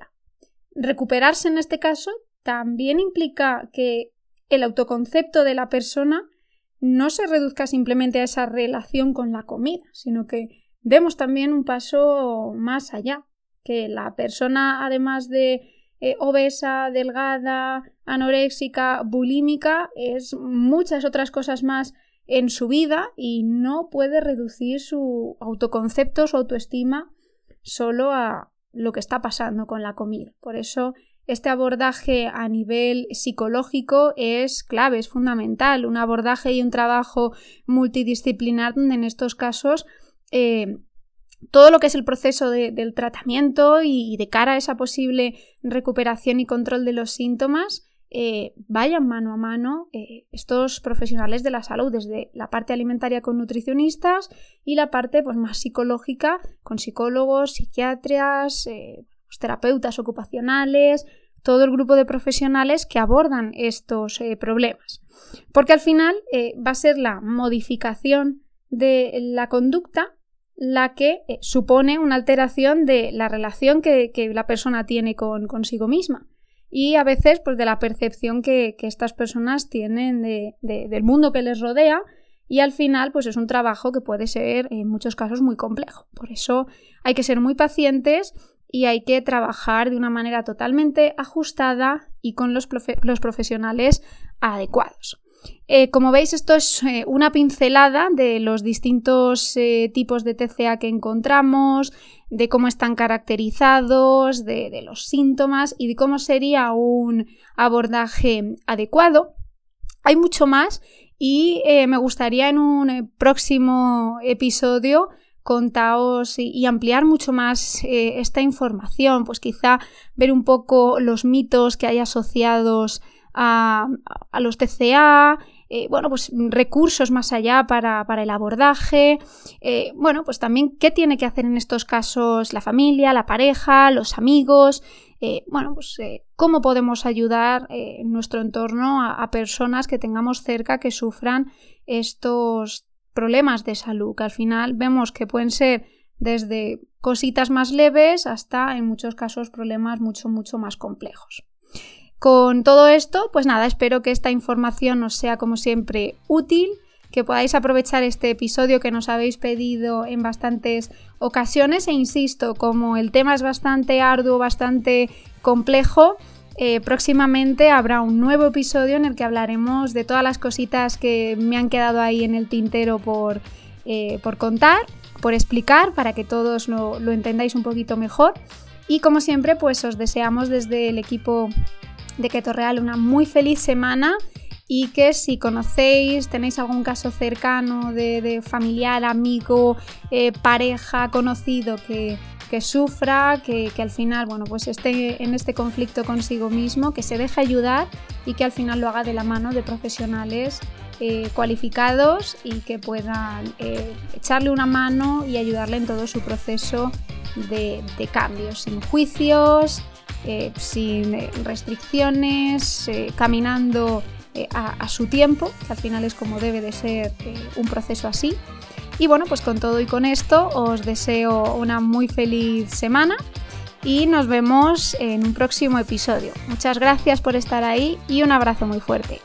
Recuperarse 0.75 1.49
en 1.49 1.59
este 1.59 1.79
caso 1.79 2.11
también 2.43 2.99
implica 2.99 3.71
que 3.73 4.13
el 4.49 4.63
autoconcepto 4.63 5.45
de 5.45 5.55
la 5.55 5.69
persona 5.69 6.29
no 6.81 7.11
se 7.11 7.27
reduzca 7.27 7.67
simplemente 7.67 8.21
a 8.21 8.25
esa 8.25 8.47
relación 8.47 9.15
con 9.15 9.31
la 9.31 9.45
comida, 9.45 9.85
sino 9.93 10.27
que 10.27 10.49
demos 10.81 11.17
también 11.17 11.53
un 11.53 11.65
paso 11.65 12.53
más 12.57 12.93
allá, 12.93 13.25
que 13.63 13.89
la 13.89 14.17
persona, 14.17 14.85
además 14.85 15.29
de 15.29 15.82
eh, 16.05 16.17
obesa, 16.19 16.91
delgada, 16.93 17.85
anoréxica, 18.05 19.03
bulímica, 19.05 19.89
es 19.95 20.35
muchas 20.35 21.05
otras 21.05 21.31
cosas 21.31 21.63
más 21.63 21.95
en 22.27 22.51
su 22.51 22.67
vida 22.67 23.11
y 23.17 23.45
no 23.45 23.89
puede 23.89 24.21
reducir 24.21 24.81
su 24.81 25.37
autoconcepto, 25.41 26.27
su 26.27 26.37
autoestima 26.37 27.13
solo 27.63 28.11
a 28.11 28.51
lo 28.73 28.91
que 28.91 28.99
está 28.99 29.23
pasando 29.23 29.69
con 29.69 29.81
la 29.81 29.95
comida. 29.95 30.33
Por 30.41 30.57
eso 30.57 30.95
este 31.29 31.51
abordaje 31.51 32.27
a 32.27 32.49
nivel 32.49 33.07
psicológico 33.13 34.13
es 34.17 34.65
clave, 34.65 34.99
es 34.99 35.09
fundamental, 35.09 35.87
un 35.87 35.99
abordaje 35.99 36.53
y 36.53 36.63
un 36.63 36.71
trabajo 36.71 37.33
multidisciplinar 37.67 38.75
donde 38.75 38.97
en 38.97 39.05
estos 39.05 39.37
casos 39.37 39.87
eh, 40.33 40.79
todo 41.51 41.71
lo 41.71 41.81
que 41.81 41.89
es 41.89 41.95
el 41.95 42.05
proceso 42.05 42.51
del 42.51 42.95
tratamiento 42.95 43.83
y, 43.83 44.17
de 44.17 44.29
cara 44.29 44.53
a 44.53 44.57
esa 44.57 44.77
posible 44.77 45.39
recuperación 45.63 46.41
y 46.41 46.47
control 46.47 46.85
de 46.85 46.93
los 46.93 47.11
síntomas 47.11 47.89
eh, 48.15 48.53
vayan 48.69 49.09
mano 49.09 49.33
a 49.33 49.39
mano 49.39 49.89
eh, 49.95 50.27
estos 50.33 50.81
profesionales 50.81 51.43
de 51.43 51.51
la 51.51 51.63
salud, 51.63 51.91
desde 51.91 52.31
la 52.35 52.51
parte 52.51 52.75
alimentaria 52.75 53.23
con 53.23 53.39
nutricionistas 53.39 54.29
y 54.67 54.75
la 54.75 54.91
parte 54.91 55.23
pues, 55.23 55.37
más 55.37 55.59
psicológica 55.59 56.39
con 56.63 56.79
psicólogos, 56.79 57.55
psiquiatras, 57.55 58.69
terapeutas 59.39 59.99
ocupacionales, 59.99 61.07
todo 61.43 61.65
el 61.65 61.73
grupo 61.73 61.97
de 61.97 62.05
profesionales 62.05 62.87
que 62.87 62.99
abordan 62.99 63.53
estos 63.55 64.21
eh, 64.21 64.37
problemas. 64.37 65.03
Porque 65.53 65.73
al 65.73 65.81
final 65.81 66.15
eh, 66.33 66.55
va 66.65 66.73
a 66.73 66.77
ser 66.77 66.99
la 66.99 67.21
modificación 67.21 68.43
de 68.71 69.13
la 69.21 69.49
conducta 69.49 70.15
la 70.57 70.95
que 70.95 71.23
eh, 71.29 71.39
supone 71.41 71.99
una 71.99 72.15
alteración 72.15 72.85
de 72.85 73.11
la 73.13 73.29
relación 73.29 73.83
que, 73.83 74.13
la 74.33 74.47
persona 74.47 74.87
tiene 74.87 75.15
con 75.15 75.47
consigo 75.47 75.89
misma 75.89 76.27
y 76.71 76.95
a 76.97 77.05
veces 77.05 77.41
pues 77.41 77.59
de 77.59 77.65
la 77.65 77.79
percepción 77.79 78.43
que, 78.43 78.77
estas 78.81 79.13
personas 79.13 79.69
tienen 79.69 80.23
del 80.23 81.03
mundo 81.03 81.33
que 81.33 81.43
les 81.43 81.61
rodea 81.61 82.03
y 82.49 82.61
al 82.61 82.73
final 82.73 83.13
pues 83.13 83.27
es 83.27 83.37
un 83.37 83.47
trabajo 83.47 83.93
que 83.93 84.01
puede 84.01 84.27
ser 84.27 84.69
en 84.71 84.89
muchos 84.89 85.17
casos 85.17 85.41
muy 85.41 85.57
complejo. 85.57 86.07
Por 86.15 86.31
eso 86.31 86.67
hay 87.03 87.15
que 87.15 87.23
ser 87.23 87.41
muy 87.41 87.55
pacientes 87.55 88.35
y 88.73 88.87
hay 88.87 89.05
que 89.05 89.21
trabajar 89.21 89.91
de 89.91 89.97
una 89.97 90.11
manera 90.11 90.45
totalmente 90.45 91.15
ajustada 91.19 92.09
y 92.23 92.35
con 92.35 92.55
los, 92.55 92.67
profesionales 92.67 94.03
adecuados. 94.41 95.23
Eh, 95.69 95.91
como 95.91 96.11
veis, 96.11 96.35
esto 96.35 96.55
es 96.55 96.83
eh, 96.83 97.05
una 97.07 97.33
pincelada 97.33 98.09
de 98.13 98.41
los 98.41 98.63
distintos 98.63 99.57
eh, 99.57 99.91
tipos 99.95 100.23
de 100.23 100.35
TCA 100.35 100.79
que 100.79 100.89
encontramos, 100.89 101.93
de 102.31 102.49
cómo 102.49 102.69
están 102.69 102.95
caracterizados, 102.95 104.45
de, 104.45 104.83
los 104.85 105.07
síntomas 105.07 105.75
y 105.79 105.89
de 105.89 105.97
cómo 105.97 106.19
sería 106.19 106.73
un 106.73 107.27
abordaje 107.57 108.57
adecuado. 108.67 109.35
Hay 110.03 110.17
mucho 110.17 110.47
más 110.47 110.83
y 111.19 111.63
me 111.87 111.97
gustaría 111.97 112.49
en 112.49 112.59
un 112.59 113.11
próximo 113.17 114.19
episodio 114.23 115.09
contaos 115.43 116.39
y, 116.39 116.67
ampliar 116.67 117.05
mucho 117.05 117.33
más 117.33 117.81
esta 117.85 118.41
información, 118.41 119.25
pues 119.25 119.39
quizá 119.39 119.79
ver 120.17 120.33
un 120.33 120.43
poco 120.43 120.99
los 120.99 121.25
mitos 121.25 121.77
que 121.77 121.87
hay 121.87 121.99
asociados 121.99 123.01
a, 123.35 123.89
los 124.39 124.59
TCA, 124.59 125.39
eh, 125.69 125.87
bueno, 125.89 126.09
pues 126.09 126.31
recursos 126.35 127.11
más 127.11 127.33
allá 127.33 127.67
para, 127.67 128.05
el 128.23 128.31
abordaje, 128.31 129.19
eh, 129.61 129.93
bueno, 129.95 130.25
pues 130.25 130.39
también 130.39 130.77
qué 130.79 130.91
tiene 130.91 131.17
que 131.17 131.27
hacer 131.27 131.45
en 131.45 131.57
estos 131.57 131.85
casos 131.85 132.53
la 132.53 132.61
familia, 132.61 133.13
la 133.13 133.27
pareja, 133.27 133.91
los 133.91 134.19
amigos, 134.19 134.83
bueno, 135.47 135.73
pues 135.75 135.99
cómo 136.35 136.61
podemos 136.63 137.07
ayudar 137.07 137.69
en 137.71 138.11
nuestro 138.11 138.41
entorno 138.41 139.03
a, 139.03 139.23
a 139.23 139.31
personas 139.31 139.87
que 139.87 139.97
tengamos 139.97 140.43
cerca 140.43 140.79
que 140.79 140.91
sufran 140.91 141.53
estos 141.87 142.87
problemas 143.13 143.65
de 143.65 143.75
salud, 143.75 144.17
que 144.17 144.25
al 144.25 144.31
final 144.31 144.75
vemos 144.75 145.13
que 145.13 145.29
pueden 145.29 145.53
ser 145.53 145.87
desde 146.19 146.81
cositas 147.01 147.51
más 147.51 147.73
leves 147.73 148.27
hasta 148.27 148.77
en 148.77 148.87
muchos 148.87 149.15
casos 149.15 149.51
problemas 149.51 150.01
mucho, 150.01 150.29
mucho 150.29 150.59
más 150.59 150.77
complejos. 150.77 151.45
Con 152.23 152.63
todo 152.63 152.87
esto, 152.87 153.31
pues 153.33 153.47
nada, 153.47 153.67
espero 153.67 154.01
que 154.01 154.13
esta 154.13 154.31
información 154.31 155.03
os 155.03 155.17
sea 155.17 155.39
como 155.39 155.57
siempre 155.57 156.15
útil, 156.29 156.69
que 157.11 157.25
podáis 157.25 157.53
aprovechar 157.57 158.05
este 158.05 158.31
episodio 158.31 158.79
que 158.79 158.93
nos 158.93 159.09
habéis 159.09 159.39
pedido 159.39 160.07
en 160.07 160.23
bastantes 160.23 160.93
ocasiones 161.19 161.89
e 161.89 161.93
insisto, 161.93 162.55
como 162.55 162.97
el 162.97 163.11
tema 163.11 163.35
es 163.35 163.43
bastante 163.43 164.01
arduo, 164.01 164.39
bastante 164.39 165.11
complejo, 165.43 166.15
eh, 166.59 166.81
próximamente 166.81 167.71
habrá 167.71 168.03
un 168.03 168.21
nuevo 168.21 168.47
episodio 168.47 168.95
en 168.95 169.05
el 169.05 169.17
que 169.17 169.25
hablaremos 169.25 169.93
de 169.93 170.05
todas 170.05 170.23
las 170.23 170.39
cositas 170.39 170.99
que 170.99 171.37
me 171.41 171.57
han 171.57 171.71
quedado 171.71 172.01
ahí 172.01 172.23
en 172.23 172.37
el 172.37 172.49
tintero 172.49 173.01
por, 173.01 173.41
eh, 173.85 174.21
contar, 174.39 174.79
por 175.21 175.35
explicar, 175.35 175.93
para 175.93 176.13
que 176.13 176.23
todos 176.23 176.69
lo, 176.69 176.99
entendáis 177.11 177.57
un 177.57 177.65
poquito 177.65 177.97
mejor. 177.97 178.35
Y 178.87 179.01
como 179.01 179.21
siempre, 179.21 179.57
pues 179.57 179.85
os 179.85 179.99
deseamos 179.99 180.49
desde 180.49 180.89
el 180.89 180.99
equipo 180.99 181.49
de 182.19 182.29
Keto 182.29 182.53
Real 182.53 182.79
una 182.79 182.97
muy 182.97 183.27
feliz 183.27 183.61
semana 183.61 184.17
y 184.69 184.89
que 184.89 185.13
si 185.13 185.39
conocéis, 185.39 186.29
tenéis 186.29 186.59
algún 186.59 186.83
caso 186.83 187.11
cercano 187.11 187.93
de, 187.93 188.43
familiar, 188.43 189.05
amigo, 189.05 189.77
eh, 190.11 190.33
pareja, 190.33 191.11
conocido 191.11 191.77
que, 191.77 192.17
que 192.53 192.61
sufra, 192.61 193.41
que, 193.43 193.73
al 193.79 193.89
final, 193.89 194.27
bueno, 194.27 194.45
pues 194.45 194.69
esté 194.69 195.23
en 195.23 195.33
este 195.33 195.55
conflicto 195.55 196.05
consigo 196.05 196.51
mismo, 196.51 196.93
que 196.93 197.03
se 197.03 197.17
deje 197.17 197.41
ayudar 197.41 197.89
y 198.27 198.35
que 198.35 198.45
al 198.45 198.53
final 198.53 198.79
lo 198.79 198.91
haga 198.91 199.05
de 199.05 199.15
la 199.15 199.25
mano 199.25 199.53
de 199.53 199.63
profesionales 199.63 200.61
eh, 201.01 201.31
cualificados 201.33 202.37
y 202.45 202.61
que 202.61 202.79
puedan 202.79 203.55
eh, 203.59 203.95
echarle 204.15 204.51
una 204.51 204.67
mano 204.67 205.25
y 205.27 205.39
ayudarle 205.39 205.79
en 205.79 205.87
todo 205.87 206.07
su 206.07 206.21
proceso 206.21 206.93
de, 207.49 207.83
cambio, 208.13 208.55
sin 208.55 208.83
juicios, 208.83 209.81
eh, 210.25 210.53
sin 210.57 211.17
restricciones, 211.45 212.91
caminando 213.17 214.03
a, 214.51 214.75
a, 214.79 214.89
su 214.89 215.07
tiempo, 215.07 215.53
que 215.67 215.73
al 215.73 215.79
final 215.79 216.05
es 216.05 216.15
como 216.15 216.41
debe 216.41 216.61
de 216.61 216.73
ser 216.73 217.13
un 217.57 217.67
proceso 217.67 218.09
así. 218.09 218.37
Y 218.99 219.07
bueno, 219.07 219.25
pues 219.27 219.41
con 219.41 219.59
todo 219.59 219.81
y 219.81 219.87
con 219.87 220.05
esto 220.05 220.49
os 220.49 220.83
deseo 220.83 221.55
una 221.55 221.81
muy 221.81 222.09
feliz 222.09 222.71
semana 222.71 223.17
y 223.85 224.07
nos 224.07 224.27
vemos 224.27 224.97
en 225.01 225.27
un 225.27 225.35
próximo 225.35 225.79
episodio. 225.79 226.33
Muchas 226.49 226.79
gracias 226.79 227.21
por 227.21 227.37
estar 227.37 227.65
ahí 227.65 227.99
y 228.09 228.23
un 228.23 228.33
abrazo 228.33 228.67
muy 228.67 228.81
fuerte. 228.81 229.21